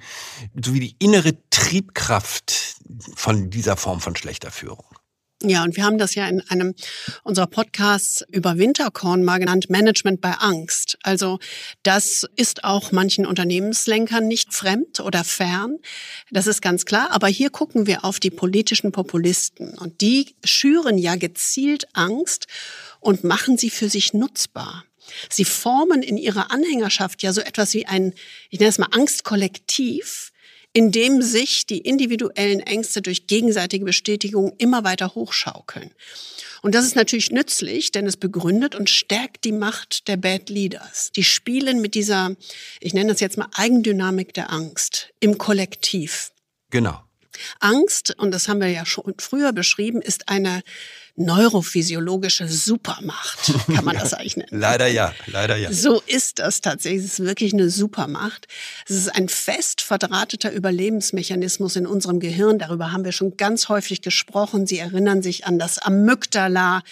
[0.60, 2.74] so wie die innere Triebkraft
[3.14, 4.97] von dieser Form von schlechter Führung.
[5.44, 6.74] Ja, und wir haben das ja in einem
[7.22, 10.98] unserer Podcasts über Winterkorn mal genannt, Management bei Angst.
[11.04, 11.38] Also
[11.84, 15.76] das ist auch manchen Unternehmenslenkern nicht fremd oder fern.
[16.32, 17.12] Das ist ganz klar.
[17.12, 19.78] Aber hier gucken wir auf die politischen Populisten.
[19.78, 22.48] Und die schüren ja gezielt Angst
[22.98, 24.84] und machen sie für sich nutzbar.
[25.30, 28.12] Sie formen in ihrer Anhängerschaft ja so etwas wie ein,
[28.50, 30.32] ich nenne es mal Angstkollektiv,
[30.72, 35.92] in dem sich die individuellen Ängste durch gegenseitige Bestätigung immer weiter hochschaukeln.
[36.62, 41.10] Und das ist natürlich nützlich, denn es begründet und stärkt die Macht der Bad Leaders.
[41.14, 42.34] Die spielen mit dieser,
[42.80, 46.32] ich nenne das jetzt mal Eigendynamik der Angst im Kollektiv.
[46.70, 47.00] Genau.
[47.60, 50.62] Angst, und das haben wir ja schon früher beschrieben, ist eine
[51.18, 54.48] neurophysiologische Supermacht, kann man das eigentlich nennen.
[54.52, 55.72] leider ja, leider ja.
[55.72, 57.04] So ist das tatsächlich.
[57.04, 58.46] Es ist wirklich eine Supermacht.
[58.88, 62.58] Es ist ein fest verdrahteter Überlebensmechanismus in unserem Gehirn.
[62.58, 64.66] Darüber haben wir schon ganz häufig gesprochen.
[64.66, 66.82] Sie erinnern sich an das Amygdala,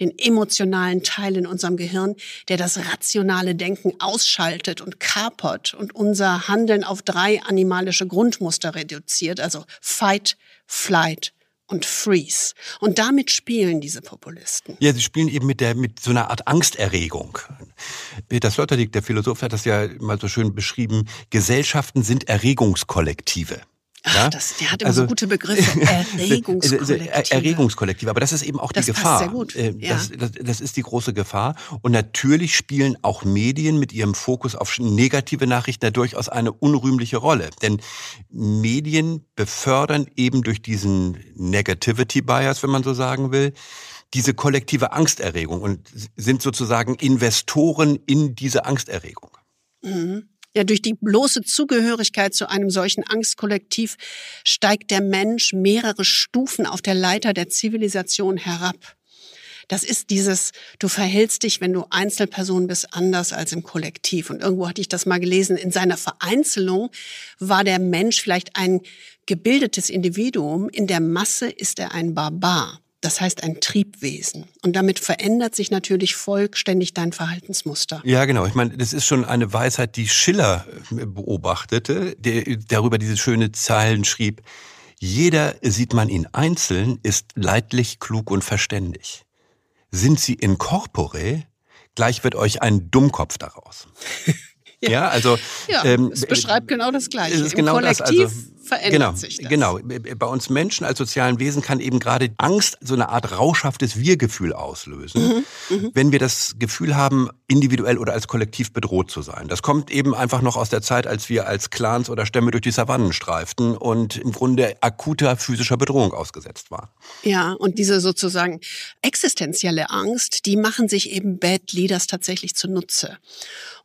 [0.00, 2.16] den emotionalen Teil in unserem Gehirn,
[2.48, 9.40] der das rationale Denken ausschaltet und kapert und unser Handeln auf drei animalische Grundmuster reduziert,
[9.40, 11.32] also Fight, Flight
[11.66, 12.54] und Freeze.
[12.80, 14.76] Und damit spielen diese Populisten.
[14.80, 17.38] Ja, sie spielen eben mit der, mit so einer Art Angsterregung.
[18.28, 21.08] Peter Sloterdijk, der Philosoph, hat das ja mal so schön beschrieben.
[21.30, 23.60] Gesellschaften sind Erregungskollektive.
[24.08, 25.80] Ach, das, der hat immer also, so gute Begriffe.
[26.18, 27.10] Erregungskollektive.
[27.10, 28.10] Erregungskollektive.
[28.10, 29.18] Aber das ist eben auch das die Gefahr.
[29.18, 29.56] Sehr gut.
[29.56, 29.94] Äh, ja.
[29.94, 31.56] Das, das, das ist die große Gefahr.
[31.82, 37.16] Und natürlich spielen auch Medien mit ihrem Fokus auf negative Nachrichten da durchaus eine unrühmliche
[37.16, 37.50] Rolle.
[37.62, 37.80] Denn
[38.30, 43.52] Medien befördern eben durch diesen Negativity Bias, wenn man so sagen will,
[44.14, 49.30] diese kollektive Angsterregung und sind sozusagen Investoren in diese Angsterregung.
[49.82, 50.28] Mhm.
[50.56, 53.96] Ja, durch die bloße Zugehörigkeit zu einem solchen Angstkollektiv
[54.42, 58.96] steigt der Mensch mehrere Stufen auf der Leiter der Zivilisation herab.
[59.68, 64.30] Das ist dieses, du verhältst dich, wenn du Einzelperson bist, anders als im Kollektiv.
[64.30, 66.90] Und irgendwo hatte ich das mal gelesen, in seiner Vereinzelung
[67.38, 68.80] war der Mensch vielleicht ein
[69.26, 72.80] gebildetes Individuum, in der Masse ist er ein Barbar.
[73.00, 74.46] Das heißt ein Triebwesen.
[74.62, 78.00] Und damit verändert sich natürlich vollständig dein Verhaltensmuster.
[78.04, 78.46] Ja, genau.
[78.46, 83.52] Ich meine, das ist schon eine Weisheit, die Schiller äh, beobachtete, der darüber diese schöne
[83.52, 84.42] Zeilen schrieb.
[84.98, 89.24] Jeder, sieht man ihn einzeln, ist leidlich, klug und verständig.
[89.90, 91.44] Sind sie in corpore,
[91.94, 93.88] gleich wird euch ein Dummkopf daraus.
[94.80, 94.90] ja.
[94.90, 95.38] ja, also.
[95.68, 97.34] Ja, ähm, es beschreibt genau das Gleiche.
[97.34, 99.48] Es ist Im genau Kollektiv das, also, verändert genau, sich das.
[99.48, 99.78] Genau.
[100.18, 104.52] Bei uns Menschen als sozialen Wesen kann eben gerade Angst so eine Art rauschhaftes Wir-Gefühl
[104.52, 109.48] auslösen, mhm, mhm, wenn wir das Gefühl haben, individuell oder als Kollektiv bedroht zu sein.
[109.48, 112.62] Das kommt eben einfach noch aus der Zeit, als wir als Clans oder Stämme durch
[112.62, 116.88] die Savannen streiften und im Grunde akuter physischer Bedrohung ausgesetzt waren.
[117.22, 118.60] Ja, und diese sozusagen
[119.02, 123.18] existenzielle Angst, die machen sich eben Bad Leaders tatsächlich zunutze.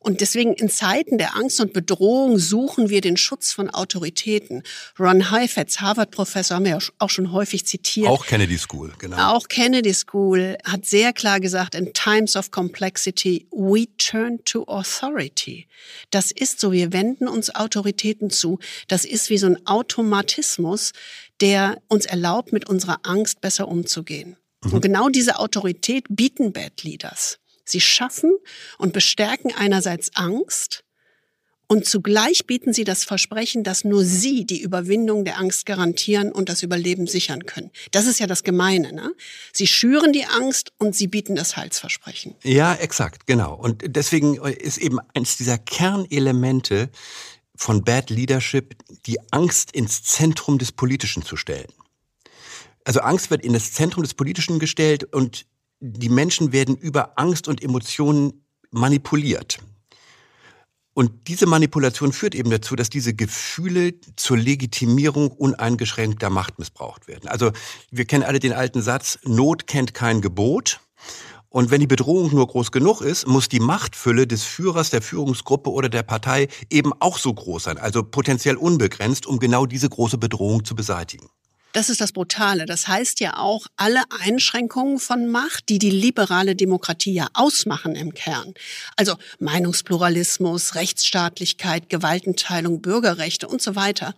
[0.04, 4.64] Und deswegen in Zeiten der Angst und Bedrohung suchen wir den Schutz von Autoritäten.
[5.00, 8.08] Ron Heifetz, Harvard-Professor, haben wir auch schon häufig zitiert.
[8.08, 9.36] Auch Kennedy School, genau.
[9.36, 15.68] Auch Kennedy School hat sehr klar gesagt, in times of complexity, we turn to authority.
[16.10, 18.60] Das ist so, wir wenden uns Autoritäten zu.
[18.88, 20.92] Das ist wie so ein Automatismus,
[21.40, 24.38] der uns erlaubt, mit unserer Angst besser umzugehen.
[24.64, 24.74] Mhm.
[24.74, 27.40] Und genau diese Autorität bieten Bad Leaders.
[27.66, 28.32] Sie schaffen
[28.78, 30.84] und bestärken einerseits Angst,
[31.72, 36.50] Und zugleich bieten sie das Versprechen, dass nur sie die Überwindung der Angst garantieren und
[36.50, 37.72] das Überleben sichern können.
[37.92, 38.92] Das ist ja das Gemeine.
[38.92, 39.16] Ne?
[39.54, 42.36] Sie schüren die Angst und sie bieten das Heilsversprechen.
[42.44, 43.56] Ja, exakt, genau.
[43.56, 46.90] Und deswegen ist eben eines dieser Kernelemente
[47.56, 51.72] von Bad Leadership, die Angst ins Zentrum des Politischen zu stellen.
[52.84, 55.46] Also Angst wird in das Zentrum des Politischen gestellt und
[55.80, 59.60] die Menschen werden über Angst und Emotionen manipuliert.
[61.02, 67.28] Und diese Manipulation führt eben dazu, dass diese Gefühle zur Legitimierung uneingeschränkter Macht missbraucht werden.
[67.28, 67.54] Also
[67.90, 70.80] wir kennen alle den alten Satz, Not kennt kein Gebot.
[71.50, 75.72] Und wenn die Bedrohung nur groß genug ist, muss die Machtfülle des Führers, der Führungsgruppe
[75.72, 80.20] oder der Partei eben auch so groß sein, also potenziell unbegrenzt, um genau diese große
[80.20, 81.30] Bedrohung zu beseitigen.
[81.74, 82.66] Das ist das Brutale.
[82.66, 88.14] Das heißt ja auch, alle Einschränkungen von Macht, die die liberale Demokratie ja ausmachen im
[88.14, 88.54] Kern,
[88.98, 94.14] also Meinungspluralismus, Rechtsstaatlichkeit, Gewaltenteilung, Bürgerrechte und so weiter,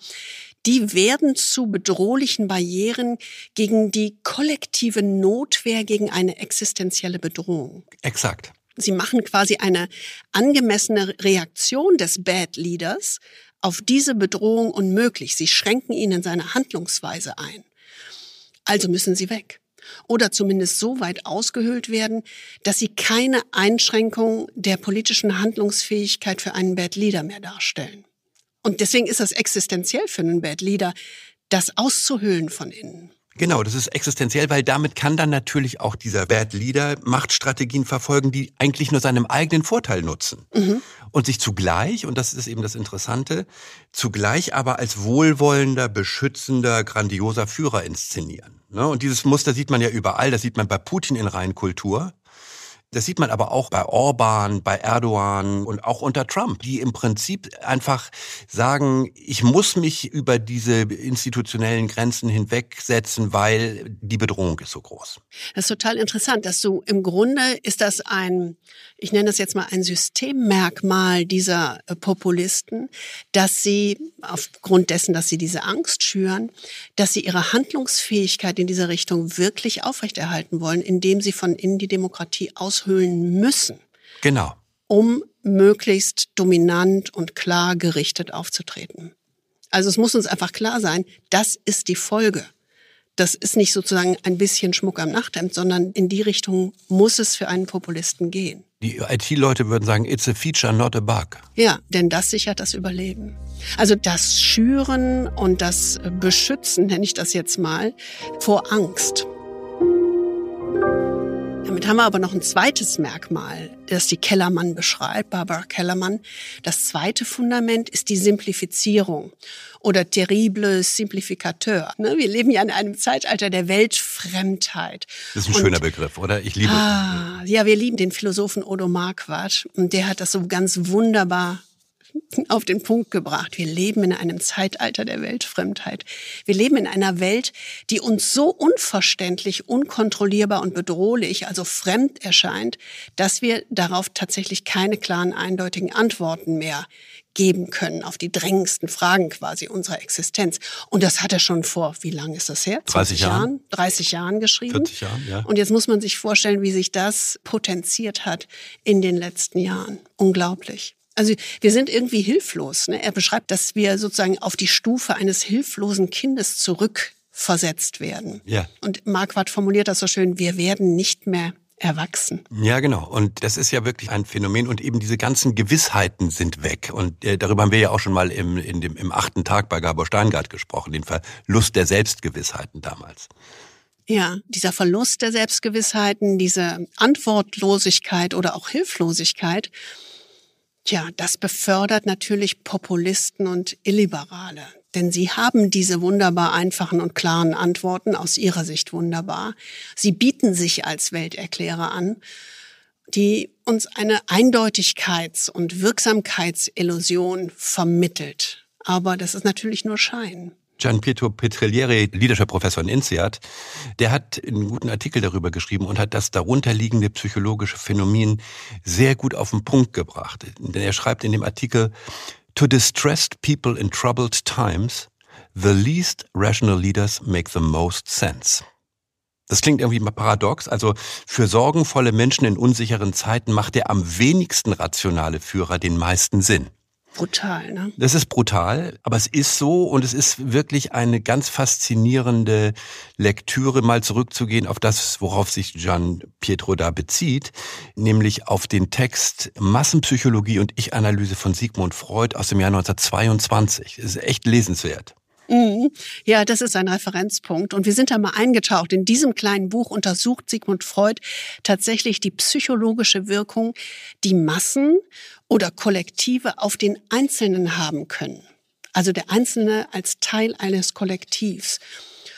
[0.66, 3.18] die werden zu bedrohlichen Barrieren
[3.54, 7.84] gegen die kollektive Notwehr gegen eine existenzielle Bedrohung.
[8.02, 8.54] Exakt.
[8.76, 9.88] Sie machen quasi eine
[10.32, 13.20] angemessene Reaktion des Bad Leaders
[13.64, 15.36] auf diese Bedrohung unmöglich.
[15.36, 17.64] Sie schränken ihn in seine Handlungsweise ein.
[18.66, 19.60] Also müssen sie weg.
[20.08, 22.24] Oder zumindest so weit ausgehöhlt werden,
[22.64, 28.06] dass sie keine Einschränkung der politischen Handlungsfähigkeit für einen Bad Leader mehr darstellen.
[28.64, 30.94] Und deswegen ist das existenziell für einen Bad Leader,
[31.50, 33.12] das auszuhöhlen von innen.
[33.36, 38.32] Genau, das ist existenziell, weil damit kann dann natürlich auch dieser Bad Leader Machtstrategien verfolgen,
[38.32, 40.46] die eigentlich nur seinem eigenen Vorteil nutzen.
[40.54, 40.82] Mhm.
[41.14, 43.46] Und sich zugleich, und das ist eben das Interessante,
[43.92, 48.60] zugleich aber als wohlwollender, beschützender, grandioser Führer inszenieren.
[48.70, 48.88] Ne?
[48.88, 52.14] Und dieses Muster sieht man ja überall, das sieht man bei Putin in Reinkultur.
[52.94, 56.94] Das sieht man aber auch bei Orban, bei Erdogan und auch unter Trump, die im
[56.94, 58.10] Prinzip einfach
[58.48, 65.20] sagen, ich muss mich über diese institutionellen Grenzen hinwegsetzen, weil die Bedrohung ist so groß.
[65.56, 68.58] Das ist total interessant, dass du im Grunde ist das ein,
[69.04, 72.90] ich nenne das jetzt mal ein Systemmerkmal dieser äh, Populisten,
[73.32, 76.52] dass sie aufgrund dessen, dass sie diese Angst schüren,
[76.96, 81.88] dass sie ihre Handlungsfähigkeit in diese Richtung wirklich aufrechterhalten wollen, indem sie von innen die
[81.88, 83.80] Demokratie aus aushöhlen müssen.
[84.22, 84.54] Genau.
[84.88, 89.14] Um möglichst dominant und klar gerichtet aufzutreten.
[89.70, 92.46] Also es muss uns einfach klar sein, das ist die Folge.
[93.16, 97.36] Das ist nicht sozusagen ein bisschen Schmuck am Nachthemd, sondern in die Richtung muss es
[97.36, 98.64] für einen Populisten gehen.
[98.82, 101.38] Die IT-Leute würden sagen, it's a feature, not a bug.
[101.56, 103.36] Ja, denn das sichert das Überleben.
[103.78, 107.94] Also das Schüren und das Beschützen, nenne ich das jetzt mal,
[108.40, 109.28] vor Angst.
[111.66, 116.20] Damit haben wir aber noch ein zweites Merkmal, das die Kellermann beschreibt, Barbara Kellermann.
[116.62, 119.32] Das zweite Fundament ist die Simplifizierung
[119.80, 121.94] oder terrible Simplificateur.
[121.98, 125.08] Ne, wir leben ja in einem Zeitalter der Weltfremdheit.
[125.34, 126.42] Das ist ein und, schöner Begriff, oder?
[126.42, 130.46] Ich liebe ah, Ja, wir lieben den Philosophen Odo Marquardt und der hat das so
[130.48, 131.64] ganz wunderbar
[132.50, 133.58] auf den Punkt gebracht.
[133.58, 136.06] Wir leben in einem Zeitalter der Weltfremdheit.
[136.46, 137.54] Wir leben in einer Welt,
[137.90, 142.78] die uns so unverständlich, unkontrollierbar und bedrohlich, also fremd erscheint,
[143.16, 146.86] dass wir darauf tatsächlich keine klaren, eindeutigen Antworten mehr
[147.34, 150.60] geben können auf die drängendsten Fragen quasi unserer Existenz.
[150.90, 152.82] Und das hat er schon vor, wie lange ist das her?
[152.86, 153.60] 30 Jahren.
[153.72, 154.86] 30 Jahren geschrieben.
[154.86, 155.40] 40 Jahren, ja.
[155.40, 158.48] Und jetzt muss man sich vorstellen, wie sich das potenziert hat
[158.84, 160.00] in den letzten Jahren.
[160.16, 160.96] Unglaublich.
[161.16, 162.88] Also wir sind irgendwie hilflos.
[162.88, 163.02] Ne?
[163.02, 168.42] Er beschreibt, dass wir sozusagen auf die Stufe eines hilflosen Kindes zurückversetzt werden.
[168.46, 168.68] Ja.
[168.82, 172.44] Und Marquardt formuliert das so schön, wir werden nicht mehr erwachsen.
[172.62, 173.08] Ja, genau.
[173.08, 174.68] Und das ist ja wirklich ein Phänomen.
[174.68, 176.92] Und eben diese ganzen Gewissheiten sind weg.
[176.94, 179.70] Und äh, darüber haben wir ja auch schon mal im, in dem, im achten Tag
[179.70, 183.28] bei Gabor Steingart gesprochen, den Verlust der Selbstgewissheiten damals.
[184.08, 189.72] Ja, dieser Verlust der Selbstgewissheiten, diese Antwortlosigkeit oder auch Hilflosigkeit,
[190.86, 194.66] Tja, das befördert natürlich Populisten und Illiberale.
[194.96, 199.56] Denn sie haben diese wunderbar einfachen und klaren Antworten aus ihrer Sicht wunderbar.
[199.96, 202.18] Sie bieten sich als Welterklärer an,
[203.08, 208.66] die uns eine Eindeutigkeits- und Wirksamkeitsillusion vermittelt.
[208.80, 210.52] Aber das ist natürlich nur Schein.
[210.84, 213.40] Gian Pietro Petriglieri, Leadership-Professor in INSEAD,
[214.00, 218.42] der hat einen guten Artikel darüber geschrieben und hat das darunterliegende psychologische Phänomen
[218.84, 220.46] sehr gut auf den Punkt gebracht.
[220.60, 221.94] Denn er schreibt in dem Artikel,
[222.56, 225.08] To distressed people in troubled times,
[225.56, 228.66] the least rational leaders make the most sense.
[229.48, 230.68] Das klingt irgendwie paradox.
[230.68, 236.42] Also für sorgenvolle Menschen in unsicheren Zeiten macht der am wenigsten rationale Führer den meisten
[236.42, 236.70] Sinn.
[237.16, 237.92] Brutal, ne?
[237.98, 242.74] Das ist brutal, aber es ist so und es ist wirklich eine ganz faszinierende
[243.18, 247.52] Lektüre, mal zurückzugehen auf das, worauf sich Gian Pietro da bezieht,
[247.96, 253.98] nämlich auf den Text Massenpsychologie und Ich-Analyse von Sigmund Freud aus dem Jahr 1922.
[253.98, 255.16] Das ist echt lesenswert.
[255.48, 255.92] Mhm.
[256.26, 257.74] Ja, das ist ein Referenzpunkt.
[257.74, 258.94] Und wir sind da mal eingetaucht.
[258.94, 261.22] In diesem kleinen Buch untersucht Sigmund Freud
[261.64, 263.74] tatsächlich die psychologische Wirkung,
[264.24, 265.00] die Massen
[265.48, 268.42] oder Kollektive auf den Einzelnen haben können.
[268.94, 271.80] Also der Einzelne als Teil eines Kollektivs.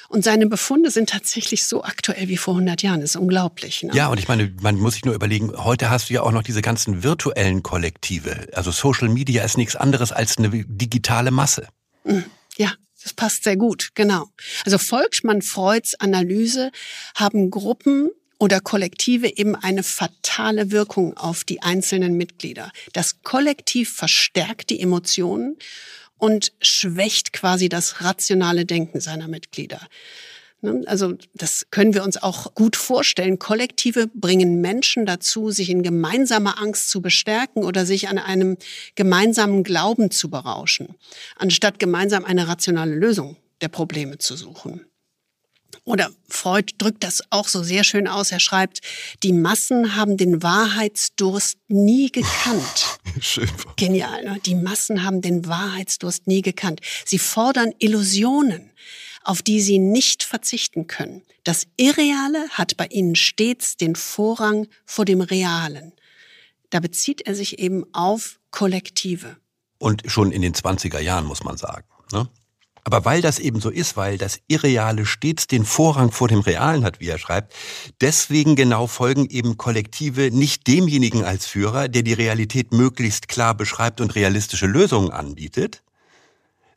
[0.08, 3.02] Und seine Befunde sind tatsächlich so aktuell wie vor 100 Jahren.
[3.02, 3.84] Das ist unglaublich.
[3.84, 3.92] Ne?
[3.94, 6.44] Ja, und ich meine, man muss sich nur überlegen, heute hast du ja auch noch
[6.44, 8.48] diese ganzen virtuellen Kollektive.
[8.54, 11.68] Also Social Media ist nichts anderes als eine digitale Masse.
[12.04, 12.24] Mhm.
[12.58, 12.74] Ja,
[13.06, 14.30] das passt sehr gut, genau.
[14.66, 16.72] Also Volksmann Freuds Analyse
[17.14, 22.72] haben Gruppen oder Kollektive eben eine fatale Wirkung auf die einzelnen Mitglieder.
[22.94, 25.56] Das Kollektiv verstärkt die Emotionen
[26.18, 29.82] und schwächt quasi das rationale Denken seiner Mitglieder.
[30.62, 30.84] Ne?
[30.88, 33.40] Also das können wir uns auch gut vorstellen.
[33.40, 38.58] Kollektive bringen Menschen dazu, sich in gemeinsamer Angst zu bestärken oder sich an einem
[38.96, 40.96] gemeinsamen Glauben zu berauschen,
[41.38, 44.82] anstatt gemeinsam eine rationale Lösung der Probleme zu suchen.
[45.84, 48.32] Oder Freud drückt das auch so sehr schön aus.
[48.32, 48.82] Er schreibt,
[49.22, 53.00] die Massen haben den Wahrheitsdurst nie gekannt.
[53.22, 53.48] Schön.
[53.76, 54.24] Genial.
[54.24, 54.40] Ne?
[54.46, 56.82] Die Massen haben den Wahrheitsdurst nie gekannt.
[57.06, 58.72] Sie fordern Illusionen,
[59.26, 61.24] auf die sie nicht verzichten können.
[61.44, 65.94] Das Irreale hat bei ihnen stets den Vorrang vor dem Realen.
[66.70, 69.38] Da bezieht er sich eben auf Kollektive.
[69.78, 71.86] Und schon in den 20er Jahren, muss man sagen.
[72.12, 72.30] Ne?
[72.88, 76.84] Aber weil das eben so ist, weil das Irreale stets den Vorrang vor dem Realen
[76.84, 77.54] hat, wie er schreibt,
[78.00, 84.02] deswegen genau folgen eben Kollektive nicht demjenigen als Führer, der die Realität möglichst klar beschreibt
[84.02, 85.82] und realistische Lösungen anbietet,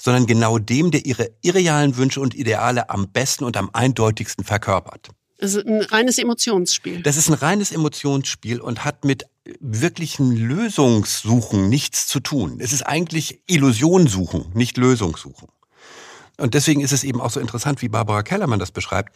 [0.00, 5.11] sondern genau dem, der ihre irrealen Wünsche und Ideale am besten und am eindeutigsten verkörpert.
[5.38, 7.02] Das ist ein reines Emotionsspiel.
[7.02, 9.26] Das ist ein reines Emotionsspiel und hat mit
[9.61, 12.58] wirklichen Lösungssuchen nichts zu tun.
[12.61, 15.48] Es ist eigentlich Illusionsuchen, nicht Lösungssuchen.
[16.38, 19.14] Und deswegen ist es eben auch so interessant, wie Barbara Kellermann das beschreibt.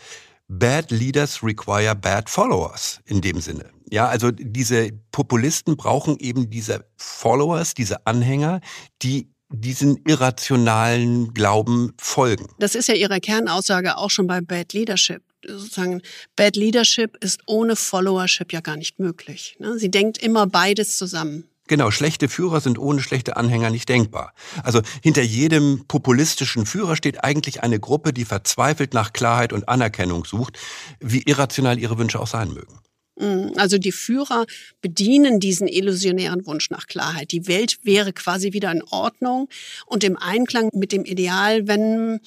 [0.49, 3.71] Bad leaders require bad followers in dem Sinne.
[3.91, 8.61] Ja, also diese Populisten brauchen eben diese Followers, diese Anhänger,
[9.03, 12.49] die diesen irrationalen Glauben folgen.
[12.59, 15.23] Das ist ja ihre Kernaussage auch schon bei Bad Leadership.
[15.47, 16.03] Sozusagen,
[16.37, 19.57] Bad Leadership ist ohne Followership ja gar nicht möglich.
[19.59, 19.79] Ne?
[19.79, 21.45] Sie denkt immer beides zusammen.
[21.69, 24.35] Genau, schlechte Führer sind ohne schlechte Anhänger nicht denkbar.
[24.63, 30.25] Also hinter jedem populistischen Führer steht eigentlich eine Gruppe, die verzweifelt nach Klarheit und Anerkennung
[30.25, 30.59] sucht,
[31.01, 32.81] wie irrational ihre Wünsche auch sein mögen.
[33.23, 34.47] Mm, also die Führer
[34.81, 37.31] bedienen diesen illusionären Wunsch nach Klarheit.
[37.31, 39.49] Die Welt wäre quasi wieder in Ordnung
[39.87, 42.21] und im Einklang mit dem Ideal, wenn,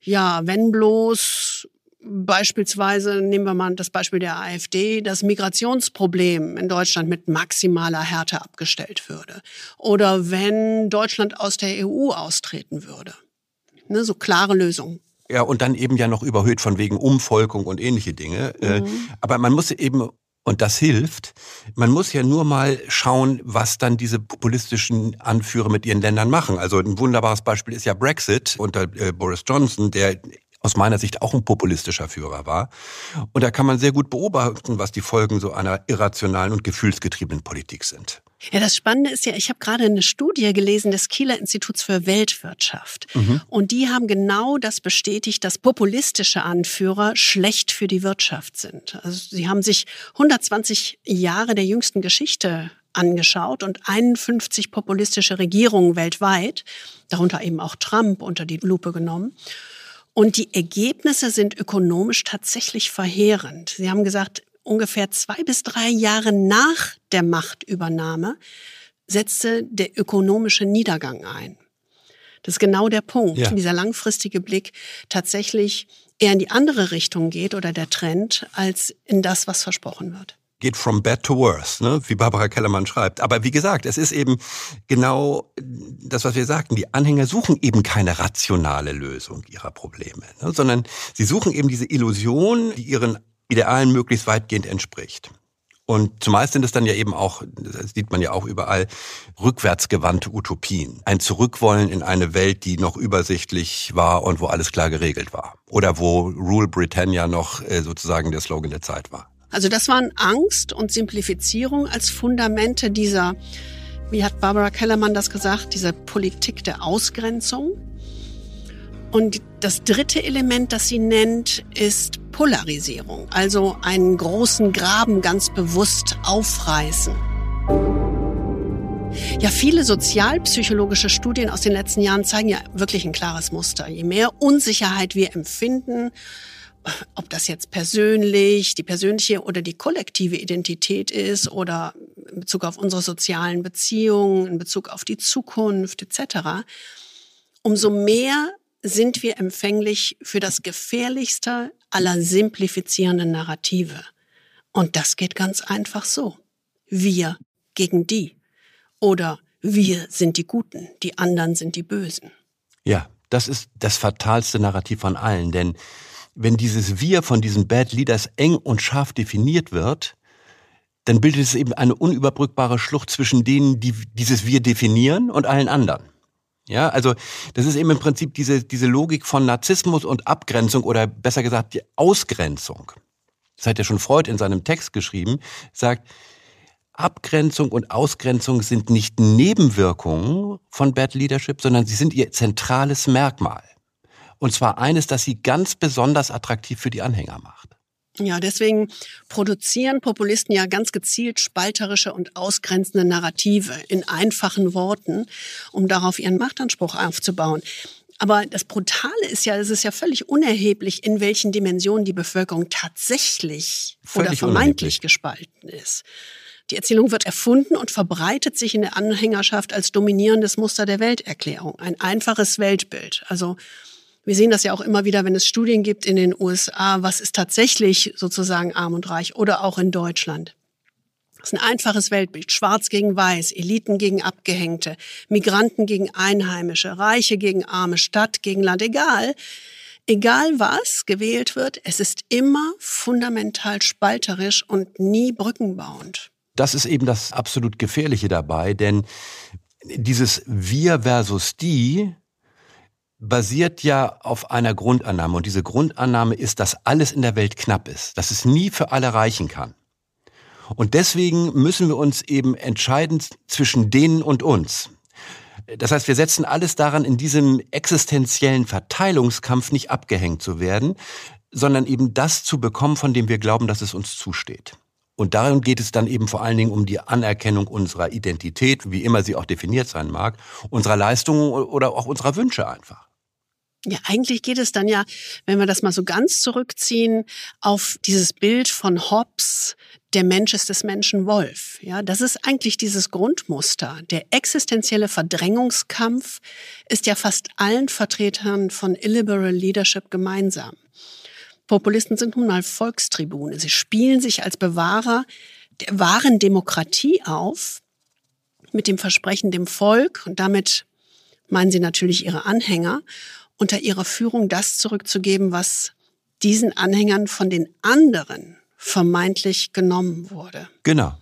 [0.00, 1.66] ja, wenn bloß
[2.02, 8.40] Beispielsweise nehmen wir mal das Beispiel der AfD, das Migrationsproblem in Deutschland mit maximaler Härte
[8.40, 9.42] abgestellt würde.
[9.76, 13.12] Oder wenn Deutschland aus der EU austreten würde.
[13.88, 15.00] Ne, so klare Lösungen.
[15.30, 18.54] Ja, und dann eben ja noch überhöht von wegen Umvolkung und ähnliche Dinge.
[18.60, 19.08] Äh, mhm.
[19.20, 20.08] Aber man muss eben
[20.44, 21.32] und das hilft.
[21.74, 26.58] Man muss ja nur mal schauen, was dann diese populistischen Anführer mit ihren Ländern machen.
[26.58, 30.20] Also ein wunderbares Beispiel ist ja Brexit unter äh, Boris Johnson, der
[30.60, 32.70] aus meiner Sicht auch ein populistischer Führer war.
[33.32, 37.42] Und da kann man sehr gut beobachten, was die Folgen so einer irrationalen und gefühlsgetriebenen
[37.42, 38.22] Politik sind.
[38.52, 42.06] Ja, das Spannende ist ja, ich habe gerade eine Studie gelesen des Kieler Instituts für
[42.06, 43.06] Weltwirtschaft.
[43.14, 43.42] Mhm.
[43.48, 48.98] Und die haben genau das bestätigt, dass populistische Anführer schlecht für die Wirtschaft sind.
[49.02, 56.64] Also sie haben sich 120 Jahre der jüngsten Geschichte angeschaut und 51 populistische Regierungen weltweit,
[57.08, 59.34] darunter eben auch Trump, unter die Lupe genommen.
[60.12, 63.74] Und die Ergebnisse sind ökonomisch tatsächlich verheerend.
[63.76, 68.36] Sie haben gesagt, ungefähr zwei bis drei Jahre nach der Machtübernahme
[69.06, 71.58] setzte der ökonomische Niedergang ein.
[72.42, 73.38] Das ist genau der Punkt.
[73.38, 73.50] Ja.
[73.50, 74.72] Dieser langfristige Blick
[75.08, 75.86] tatsächlich
[76.18, 80.39] eher in die andere Richtung geht oder der Trend als in das, was versprochen wird
[80.60, 82.00] geht from bad to worse, ne?
[82.06, 83.20] wie Barbara Kellermann schreibt.
[83.20, 84.36] Aber wie gesagt, es ist eben
[84.86, 86.76] genau das, was wir sagten.
[86.76, 90.52] Die Anhänger suchen eben keine rationale Lösung ihrer Probleme, ne?
[90.52, 90.84] sondern
[91.14, 95.30] sie suchen eben diese Illusion, die ihren Idealen möglichst weitgehend entspricht.
[95.90, 98.86] Und zumeist sind es dann ja eben auch, das sieht man ja auch überall,
[99.42, 101.00] rückwärtsgewandte Utopien.
[101.04, 105.56] Ein Zurückwollen in eine Welt, die noch übersichtlich war und wo alles klar geregelt war.
[105.68, 109.28] Oder wo Rule Britannia noch äh, sozusagen der Slogan der Zeit war.
[109.50, 113.34] Also das waren Angst und Simplifizierung als Fundamente dieser
[114.10, 117.72] wie hat Barbara Kellermann das gesagt, diese Politik der Ausgrenzung.
[119.12, 126.16] Und das dritte Element, das sie nennt, ist Polarisierung, also einen großen Graben ganz bewusst
[126.24, 127.14] aufreißen.
[129.40, 133.88] Ja, viele sozialpsychologische Studien aus den letzten Jahren zeigen ja wirklich ein klares Muster.
[133.88, 136.10] Je mehr Unsicherheit wir empfinden,
[137.14, 141.94] ob das jetzt persönlich, die persönliche oder die kollektive Identität ist oder
[142.32, 146.64] in Bezug auf unsere sozialen Beziehungen, in Bezug auf die Zukunft etc.,
[147.62, 148.52] umso mehr
[148.82, 154.02] sind wir empfänglich für das gefährlichste aller simplifizierenden Narrative.
[154.72, 156.38] Und das geht ganz einfach so.
[156.88, 157.36] Wir
[157.74, 158.36] gegen die.
[159.00, 162.30] Oder wir sind die Guten, die anderen sind die Bösen.
[162.84, 165.76] Ja, das ist das fatalste Narrativ von allen, denn
[166.42, 170.16] wenn dieses Wir von diesen Bad Leaders eng und scharf definiert wird,
[171.04, 175.68] dann bildet es eben eine unüberbrückbare Schlucht zwischen denen, die dieses Wir definieren und allen
[175.68, 176.02] anderen.
[176.66, 177.14] Ja, also
[177.52, 181.74] das ist eben im Prinzip diese, diese Logik von Narzissmus und Abgrenzung oder besser gesagt
[181.74, 182.90] die Ausgrenzung.
[183.58, 185.40] Das hat ja schon Freud in seinem Text geschrieben,
[185.74, 186.08] sagt,
[186.94, 193.62] Abgrenzung und Ausgrenzung sind nicht Nebenwirkungen von Bad Leadership, sondern sie sind ihr zentrales Merkmal.
[194.40, 197.68] Und zwar eines, das sie ganz besonders attraktiv für die Anhänger macht.
[198.18, 198.88] Ja, deswegen
[199.28, 205.26] produzieren Populisten ja ganz gezielt spalterische und ausgrenzende Narrative in einfachen Worten,
[205.72, 207.62] um darauf ihren Machtanspruch aufzubauen.
[208.18, 212.68] Aber das Brutale ist ja, es ist ja völlig unerheblich, in welchen Dimensionen die Bevölkerung
[212.68, 216.02] tatsächlich völlig oder vermeintlich gespalten ist.
[216.70, 221.78] Die Erzählung wird erfunden und verbreitet sich in der Anhängerschaft als dominierendes Muster der Welterklärung.
[221.78, 223.24] Ein einfaches Weltbild.
[223.28, 223.56] Also
[224.24, 227.20] wir sehen das ja auch immer wieder, wenn es Studien gibt in den USA, was
[227.20, 230.56] ist tatsächlich sozusagen arm und reich oder auch in Deutschland.
[231.38, 232.52] Das ist ein einfaches Weltbild.
[232.52, 234.96] Schwarz gegen Weiß, Eliten gegen Abgehängte,
[235.28, 238.82] Migranten gegen Einheimische, Reiche gegen Arme, Stadt gegen Land.
[238.82, 239.34] Egal,
[240.06, 246.30] egal was gewählt wird, es ist immer fundamental spalterisch und nie brückenbauend.
[246.56, 249.04] Das ist eben das absolut Gefährliche dabei, denn
[249.84, 252.14] dieses Wir versus die
[253.20, 255.36] basiert ja auf einer Grundannahme.
[255.36, 258.92] Und diese Grundannahme ist, dass alles in der Welt knapp ist, dass es nie für
[258.92, 259.74] alle reichen kann.
[260.74, 264.90] Und deswegen müssen wir uns eben entscheiden zwischen denen und uns.
[265.78, 270.94] Das heißt, wir setzen alles daran, in diesem existenziellen Verteilungskampf nicht abgehängt zu werden,
[271.52, 274.72] sondern eben das zu bekommen, von dem wir glauben, dass es uns zusteht.
[275.16, 279.04] Und darin geht es dann eben vor allen Dingen um die Anerkennung unserer Identität, wie
[279.04, 280.38] immer sie auch definiert sein mag,
[280.70, 283.09] unserer Leistungen oder auch unserer Wünsche einfach.
[283.86, 285.04] Ja, eigentlich geht es dann ja,
[285.46, 287.24] wenn wir das mal so ganz zurückziehen,
[287.60, 289.74] auf dieses Bild von Hobbes,
[290.12, 291.78] der Mensch ist des Menschen Wolf.
[291.80, 294.00] Ja, das ist eigentlich dieses Grundmuster.
[294.10, 296.40] Der existenzielle Verdrängungskampf
[296.88, 300.74] ist ja fast allen Vertretern von illiberal Leadership gemeinsam.
[301.66, 303.58] Populisten sind nun mal Volkstribune.
[303.58, 305.24] Sie spielen sich als Bewahrer
[305.80, 307.80] der wahren Demokratie auf,
[308.72, 310.84] mit dem Versprechen, dem Volk, und damit
[311.48, 313.02] meinen sie natürlich ihre Anhänger,
[313.60, 315.92] unter ihrer Führung das zurückzugeben, was
[316.42, 320.68] diesen Anhängern von den anderen vermeintlich genommen wurde.
[320.82, 321.12] Genau.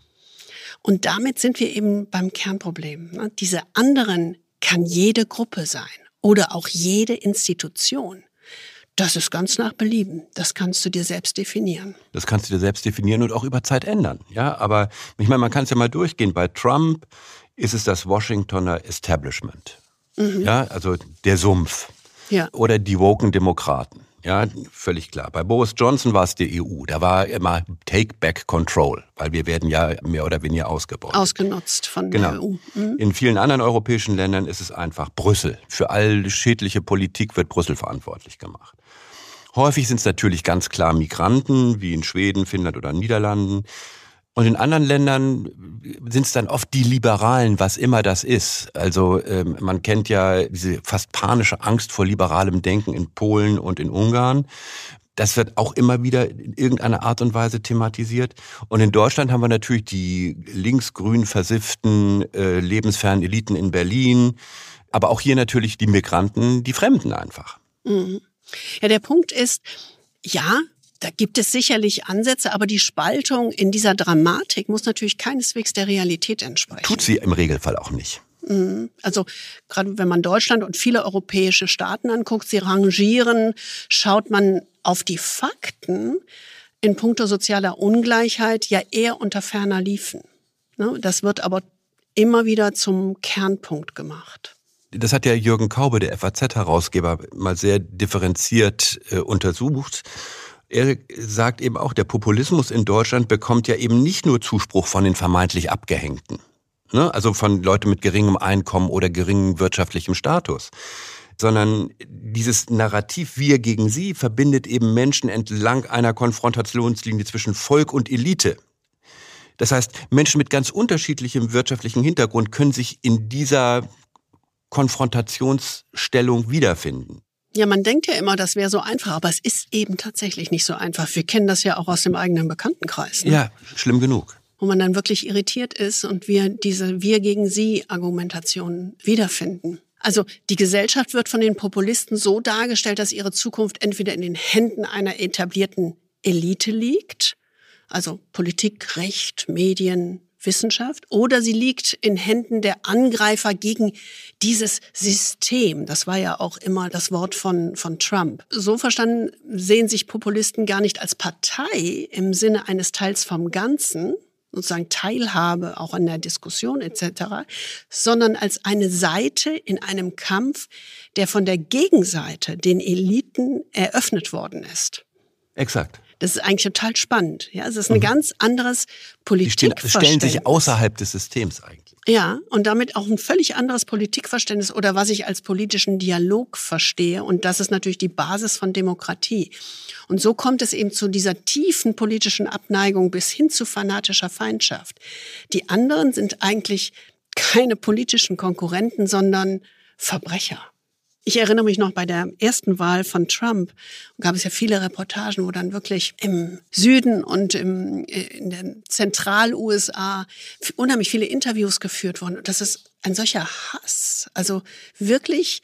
[0.82, 3.10] Und damit sind wir eben beim Kernproblem.
[3.10, 3.32] Ne?
[3.38, 5.82] Diese anderen kann jede Gruppe sein
[6.20, 8.22] oder auch jede Institution.
[8.94, 10.22] Das ist ganz nach Belieben.
[10.34, 11.96] Das kannst du dir selbst definieren.
[12.12, 14.20] Das kannst du dir selbst definieren und auch über Zeit ändern.
[14.30, 16.32] Ja, aber ich meine, man kann es ja mal durchgehen.
[16.32, 17.06] Bei Trump
[17.56, 19.78] ist es das Washingtoner Establishment.
[20.16, 20.42] Mhm.
[20.42, 21.88] Ja, also der Sumpf
[22.30, 22.48] ja.
[22.52, 24.00] oder die woken Demokraten.
[24.24, 25.30] Ja, völlig klar.
[25.30, 26.84] Bei Boris Johnson war es die EU.
[26.86, 31.14] Da war immer Take Back Control, weil wir werden ja mehr oder weniger ausgebaut.
[31.14, 32.30] Ausgenutzt von genau.
[32.32, 32.54] der EU.
[32.74, 32.96] Mhm.
[32.98, 35.58] In vielen anderen europäischen Ländern ist es einfach Brüssel.
[35.68, 38.76] Für all schädliche Politik wird Brüssel verantwortlich gemacht.
[39.54, 43.64] Häufig sind es natürlich ganz klar Migranten, wie in Schweden, Finnland oder Niederlanden.
[44.38, 45.48] Und in anderen Ländern
[46.08, 48.68] sind es dann oft die Liberalen, was immer das ist.
[48.76, 53.80] Also ähm, man kennt ja diese fast panische Angst vor liberalem Denken in Polen und
[53.80, 54.46] in Ungarn.
[55.16, 58.34] Das wird auch immer wieder in irgendeiner Art und Weise thematisiert.
[58.68, 64.34] Und in Deutschland haben wir natürlich die linksgrün versifften, äh, lebensfernen Eliten in Berlin.
[64.92, 67.58] Aber auch hier natürlich die Migranten, die Fremden einfach.
[67.82, 68.20] Mhm.
[68.80, 69.62] Ja, der Punkt ist,
[70.24, 70.60] ja,
[71.00, 75.86] da gibt es sicherlich Ansätze, aber die Spaltung in dieser Dramatik muss natürlich keineswegs der
[75.86, 76.82] Realität entsprechen.
[76.82, 78.20] Tut sie im Regelfall auch nicht.
[78.42, 78.90] Mhm.
[79.02, 79.24] Also
[79.68, 83.54] gerade wenn man Deutschland und viele europäische Staaten anguckt, sie rangieren,
[83.88, 86.18] schaut man auf die Fakten
[86.80, 90.22] in puncto sozialer Ungleichheit ja eher unter ferner liefen.
[90.76, 91.62] Ne, das wird aber
[92.14, 94.56] immer wieder zum Kernpunkt gemacht.
[94.90, 100.02] Das hat ja Jürgen Kaube, der FAZ-Herausgeber, mal sehr differenziert äh, untersucht.
[100.68, 105.04] Er sagt eben auch, der Populismus in Deutschland bekommt ja eben nicht nur Zuspruch von
[105.04, 106.40] den vermeintlich Abgehängten,
[106.92, 107.12] ne?
[107.14, 110.68] also von Leuten mit geringem Einkommen oder geringem wirtschaftlichem Status,
[111.40, 118.10] sondern dieses Narrativ Wir gegen Sie verbindet eben Menschen entlang einer Konfrontationslinie zwischen Volk und
[118.10, 118.58] Elite.
[119.56, 123.88] Das heißt, Menschen mit ganz unterschiedlichem wirtschaftlichen Hintergrund können sich in dieser
[124.68, 127.22] Konfrontationsstellung wiederfinden.
[127.58, 130.64] Ja, man denkt ja immer, das wäre so einfach, aber es ist eben tatsächlich nicht
[130.64, 131.12] so einfach.
[131.16, 133.24] Wir kennen das ja auch aus dem eigenen Bekanntenkreis.
[133.24, 133.32] Ne?
[133.32, 134.40] Ja, schlimm genug.
[134.60, 139.80] Wo man dann wirklich irritiert ist und wir diese Wir gegen Sie Argumentation wiederfinden.
[139.98, 144.36] Also die Gesellschaft wird von den Populisten so dargestellt, dass ihre Zukunft entweder in den
[144.36, 147.36] Händen einer etablierten Elite liegt,
[147.88, 153.92] also Politik, Recht, Medien, Wissenschaft, oder sie liegt in Händen der Angreifer gegen
[154.42, 155.86] dieses System.
[155.86, 158.44] Das war ja auch immer das Wort von, von Trump.
[158.50, 164.14] So verstanden sehen sich Populisten gar nicht als Partei im Sinne eines Teils vom Ganzen,
[164.52, 167.46] sozusagen Teilhabe auch an der Diskussion etc.,
[167.90, 170.68] sondern als eine Seite in einem Kampf,
[171.16, 175.04] der von der Gegenseite, den Eliten, eröffnet worden ist.
[175.54, 176.00] Exakt.
[176.18, 177.48] Das ist eigentlich total spannend.
[177.52, 178.02] Ja, es ist ein mhm.
[178.02, 178.86] ganz anderes
[179.24, 179.92] Politikverständnis.
[179.92, 181.88] Die stellen sich außerhalb des Systems eigentlich.
[182.08, 187.22] Ja, und damit auch ein völlig anderes Politikverständnis oder was ich als politischen Dialog verstehe.
[187.22, 189.50] Und das ist natürlich die Basis von Demokratie.
[190.08, 194.98] Und so kommt es eben zu dieser tiefen politischen Abneigung bis hin zu fanatischer Feindschaft.
[195.52, 196.94] Die anderen sind eigentlich
[197.36, 199.60] keine politischen Konkurrenten, sondern
[199.98, 200.60] Verbrecher.
[201.28, 203.74] Ich erinnere mich noch bei der ersten Wahl von Trump,
[204.18, 210.24] gab es ja viele Reportagen, wo dann wirklich im Süden und im, in den Zentral-USA
[210.76, 212.38] unheimlich viele Interviews geführt wurden.
[212.38, 214.30] Und das ist ein solcher Hass.
[214.32, 214.62] Also
[214.98, 215.60] wirklich,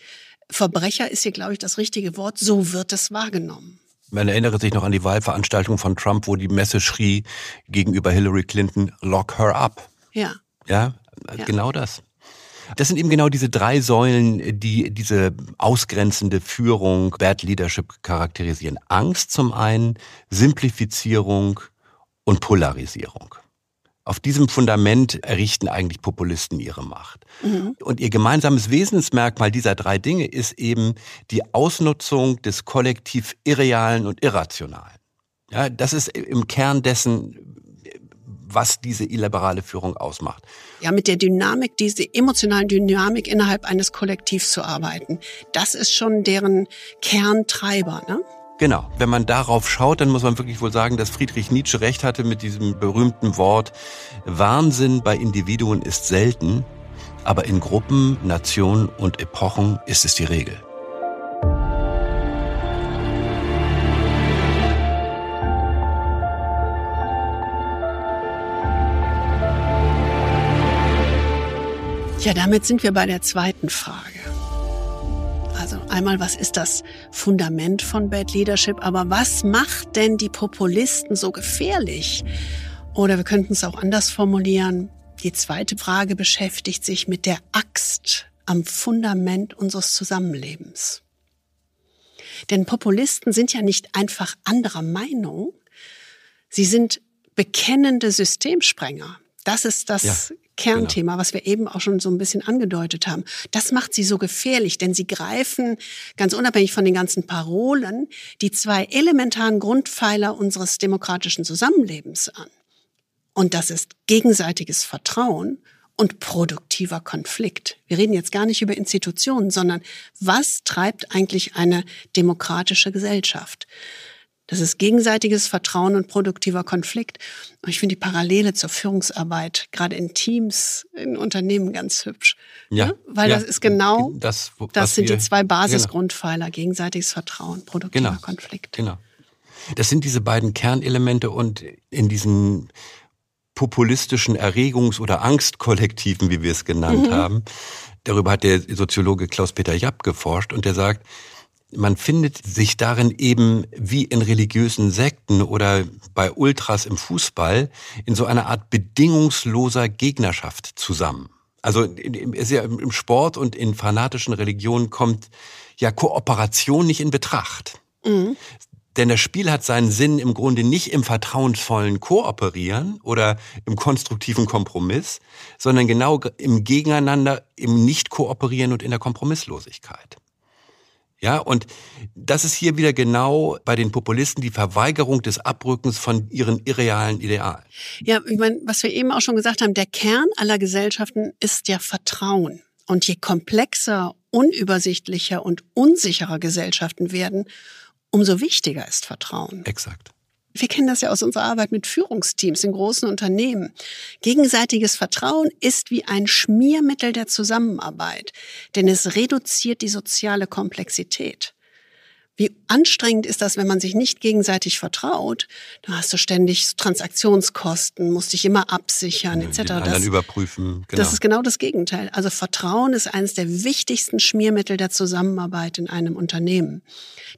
[0.50, 2.36] Verbrecher ist hier, glaube ich, das richtige Wort.
[2.36, 3.80] So wird es wahrgenommen.
[4.10, 7.24] Man erinnere sich noch an die Wahlveranstaltung von Trump, wo die Messe schrie
[7.70, 9.88] gegenüber Hillary Clinton, lock her up.
[10.12, 10.34] Ja.
[10.66, 10.92] Ja,
[11.34, 11.44] ja.
[11.46, 12.02] genau das.
[12.76, 18.78] Das sind eben genau diese drei Säulen, die diese ausgrenzende Führung, Bad Leadership charakterisieren.
[18.88, 19.94] Angst zum einen,
[20.30, 21.60] Simplifizierung
[22.24, 23.34] und Polarisierung.
[24.06, 27.24] Auf diesem Fundament errichten eigentlich Populisten ihre Macht.
[27.42, 27.74] Mhm.
[27.80, 30.94] Und ihr gemeinsames Wesensmerkmal dieser drei Dinge ist eben
[31.30, 34.98] die Ausnutzung des kollektiv Irrealen und Irrationalen.
[35.50, 37.62] Ja, das ist im Kern dessen,
[38.47, 40.45] was diese illiberale Führung ausmacht.
[40.80, 45.18] Ja, mit der Dynamik, diese emotionalen Dynamik innerhalb eines Kollektivs zu arbeiten,
[45.53, 46.66] das ist schon deren
[47.01, 48.20] Kerntreiber, ne?
[48.59, 48.88] Genau.
[48.99, 52.22] Wenn man darauf schaut, dann muss man wirklich wohl sagen, dass Friedrich Nietzsche recht hatte
[52.22, 53.72] mit diesem berühmten Wort,
[54.26, 56.64] Wahnsinn bei Individuen ist selten,
[57.24, 60.57] aber in Gruppen, Nationen und Epochen ist es die Regel.
[72.24, 74.18] Ja, damit sind wir bei der zweiten Frage.
[75.60, 81.16] Also einmal, was ist das Fundament von Bad Leadership, aber was macht denn die Populisten
[81.16, 82.24] so gefährlich?
[82.94, 84.88] Oder wir könnten es auch anders formulieren.
[85.22, 91.02] Die zweite Frage beschäftigt sich mit der Axt am Fundament unseres Zusammenlebens.
[92.48, 95.52] Denn Populisten sind ja nicht einfach anderer Meinung,
[96.48, 97.02] sie sind
[97.34, 99.20] bekennende Systemsprenger.
[99.44, 100.36] Das ist das ja.
[100.57, 101.20] Kernthema, genau.
[101.20, 103.24] was wir eben auch schon so ein bisschen angedeutet haben.
[103.50, 105.76] Das macht sie so gefährlich, denn sie greifen
[106.16, 108.09] ganz unabhängig von den ganzen Parolen
[108.40, 112.48] die zwei elementaren Grundpfeiler unseres demokratischen Zusammenlebens an.
[113.32, 115.59] Und das ist gegenseitiges Vertrauen
[115.96, 117.78] und produktiver Konflikt.
[117.86, 119.80] Wir reden jetzt gar nicht über Institutionen, sondern
[120.20, 121.84] was treibt eigentlich eine
[122.16, 123.66] demokratische Gesellschaft?
[124.47, 127.18] Das ist gegenseitiges Vertrauen und produktiver Konflikt.
[127.62, 132.36] Und ich finde die Parallele zur Führungsarbeit, gerade in Teams, in Unternehmen, ganz hübsch.
[132.68, 132.88] Ja.
[132.88, 132.97] Ne?
[133.07, 135.49] Weil ja, das ist genau, das, das sind wir, die zwei genau.
[135.49, 136.55] Basisgrundpfeiler, genau.
[136.55, 138.76] gegenseitiges Vertrauen, produktiver genau, Konflikt.
[138.76, 138.99] Genau.
[139.76, 142.68] Das sind diese beiden Kernelemente und in diesen
[143.55, 147.12] populistischen Erregungs- oder Angstkollektiven, wie wir es genannt mhm.
[147.12, 147.42] haben,
[148.03, 151.07] darüber hat der Soziologe Klaus-Peter Japp geforscht und der sagt,
[151.76, 157.70] man findet sich darin eben wie in religiösen Sekten oder bei Ultras im Fußball
[158.04, 161.28] in so einer Art bedingungsloser Gegnerschaft zusammen.
[161.62, 165.30] Also ist ja im Sport und in fanatischen Religionen kommt
[165.78, 167.80] ja Kooperation nicht in Betracht.
[168.04, 168.36] Mhm.
[168.96, 174.46] Denn das Spiel hat seinen Sinn im Grunde nicht im vertrauensvollen Kooperieren oder im konstruktiven
[174.46, 175.20] Kompromiss,
[175.58, 180.16] sondern genau im Gegeneinander, im Nicht-Kooperieren und in der Kompromisslosigkeit.
[181.24, 181.66] Ja, und
[182.14, 187.18] das ist hier wieder genau bei den Populisten die Verweigerung des Abrückens von ihren irrealen
[187.18, 187.64] Idealen.
[188.00, 191.68] Ja, ich meine, was wir eben auch schon gesagt haben, der Kern aller Gesellschaften ist
[191.68, 192.60] ja Vertrauen.
[192.86, 197.46] Und je komplexer, unübersichtlicher und unsicherer Gesellschaften werden,
[198.10, 199.64] umso wichtiger ist Vertrauen.
[199.64, 200.10] Exakt.
[200.57, 203.72] Wir kennen das ja aus unserer Arbeit mit Führungsteams in großen Unternehmen.
[204.22, 208.32] Gegenseitiges Vertrauen ist wie ein Schmiermittel der Zusammenarbeit,
[208.76, 211.55] denn es reduziert die soziale Komplexität.
[212.37, 215.47] Wie anstrengend ist das, wenn man sich nicht gegenseitig vertraut?
[215.82, 219.57] Da hast du ständig Transaktionskosten, musst dich immer absichern, etc.
[219.59, 220.85] Den das, überprüfen.
[220.89, 221.03] Genau.
[221.03, 222.11] Das ist genau das Gegenteil.
[222.12, 226.82] Also Vertrauen ist eines der wichtigsten Schmiermittel der Zusammenarbeit in einem Unternehmen.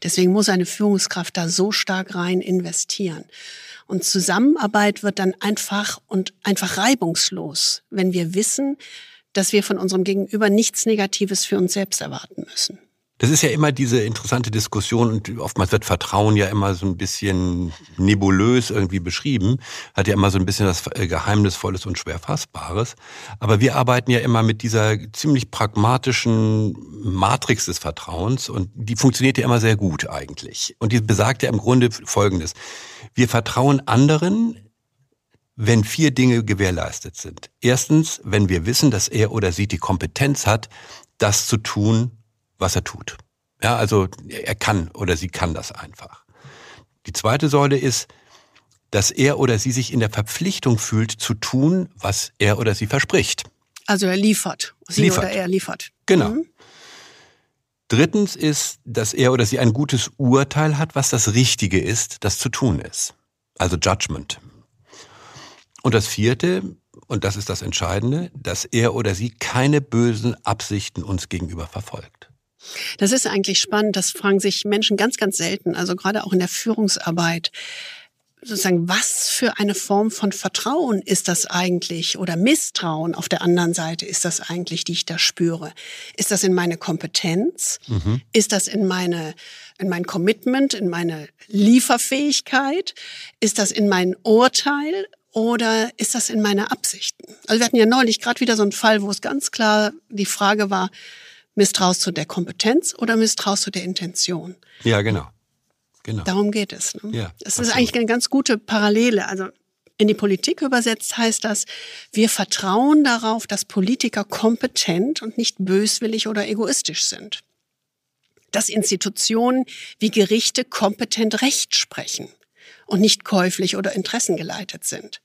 [0.03, 3.25] Deswegen muss eine Führungskraft da so stark rein investieren.
[3.87, 8.79] Und Zusammenarbeit wird dann einfach und einfach reibungslos, wenn wir wissen,
[9.35, 12.79] dass wir von unserem Gegenüber nichts Negatives für uns selbst erwarten müssen.
[13.19, 16.99] Das ist ja immer diese interessante Diskussion und oftmals wird Vertrauen ja immer so ein
[16.99, 19.57] bisschen nebulös irgendwie beschrieben,
[19.95, 22.95] hat ja immer so ein bisschen das äh, Geheimnisvolles und schwer Fassbares.
[23.41, 29.39] Aber wir arbeiten ja immer mit dieser ziemlich pragmatischen Matrix des Vertrauens und die funktioniert
[29.39, 30.77] ja immer sehr gut eigentlich.
[30.79, 32.53] Und die besagt ja im Grunde Folgendes.
[33.15, 34.61] Wir vertrauen anderen,
[35.57, 37.51] wenn vier Dinge gewährleistet sind.
[37.63, 40.69] Erstens, wenn wir wissen, dass er oder sie die Kompetenz hat,
[41.17, 42.16] das zu tun,
[42.59, 43.17] was er tut.
[43.63, 46.25] Ja, also er kann oder sie kann das einfach.
[47.07, 48.09] Die zweite Säule ist,
[48.91, 52.87] dass er oder sie sich in der Verpflichtung fühlt, zu tun, was er oder sie
[52.87, 53.45] verspricht.
[53.87, 54.75] Also er liefert.
[54.89, 55.25] Sie liefert.
[55.25, 55.91] oder er liefert.
[56.07, 56.31] Genau.
[56.31, 56.47] Mhm.
[57.89, 62.39] Drittens ist, dass er oder sie ein gutes Urteil hat, was das Richtige ist, das
[62.39, 63.15] zu tun ist.
[63.59, 64.41] Also Judgment.
[65.83, 66.77] Und das vierte,
[67.07, 72.33] und das ist das Entscheidende, dass er oder sie keine bösen Absichten uns gegenüber verfolgt.
[72.99, 73.97] Das ist eigentlich spannend.
[73.97, 75.75] Das fragen sich Menschen ganz, ganz selten.
[75.75, 77.51] Also gerade auch in der Führungsarbeit.
[78.43, 83.75] Sozusagen, was für eine Form von Vertrauen ist das eigentlich oder Misstrauen auf der anderen
[83.75, 85.73] Seite ist das eigentlich, die ich da spüre?
[86.17, 87.81] Ist das in meine Kompetenz?
[87.89, 88.21] Mhm.
[88.33, 89.35] Ist das in meine,
[89.79, 92.95] in mein Commitment, in meine Lieferfähigkeit?
[93.41, 95.09] Ist das in mein Urteil?
[95.33, 97.35] Oder ist das in meine Absichten?
[97.47, 100.25] Also wir hatten ja neulich gerade wieder so einen Fall, wo es ganz klar die
[100.25, 100.91] Frage war,
[101.57, 104.55] Misstraust du der Kompetenz oder misstraust du der Intention?
[104.85, 105.27] Ja, genau.
[106.03, 106.23] genau.
[106.23, 106.95] Darum geht es.
[107.03, 107.17] Ne?
[107.17, 109.27] Ja, das ist eigentlich eine ganz gute Parallele.
[109.27, 109.49] Also
[109.99, 111.65] in die Politik übersetzt heißt das,
[112.13, 117.41] wir vertrauen darauf, dass Politiker kompetent und nicht böswillig oder egoistisch sind.
[118.51, 119.65] Dass Institutionen
[119.99, 122.29] wie Gerichte kompetent Recht sprechen
[122.85, 125.23] und nicht käuflich oder interessengeleitet sind.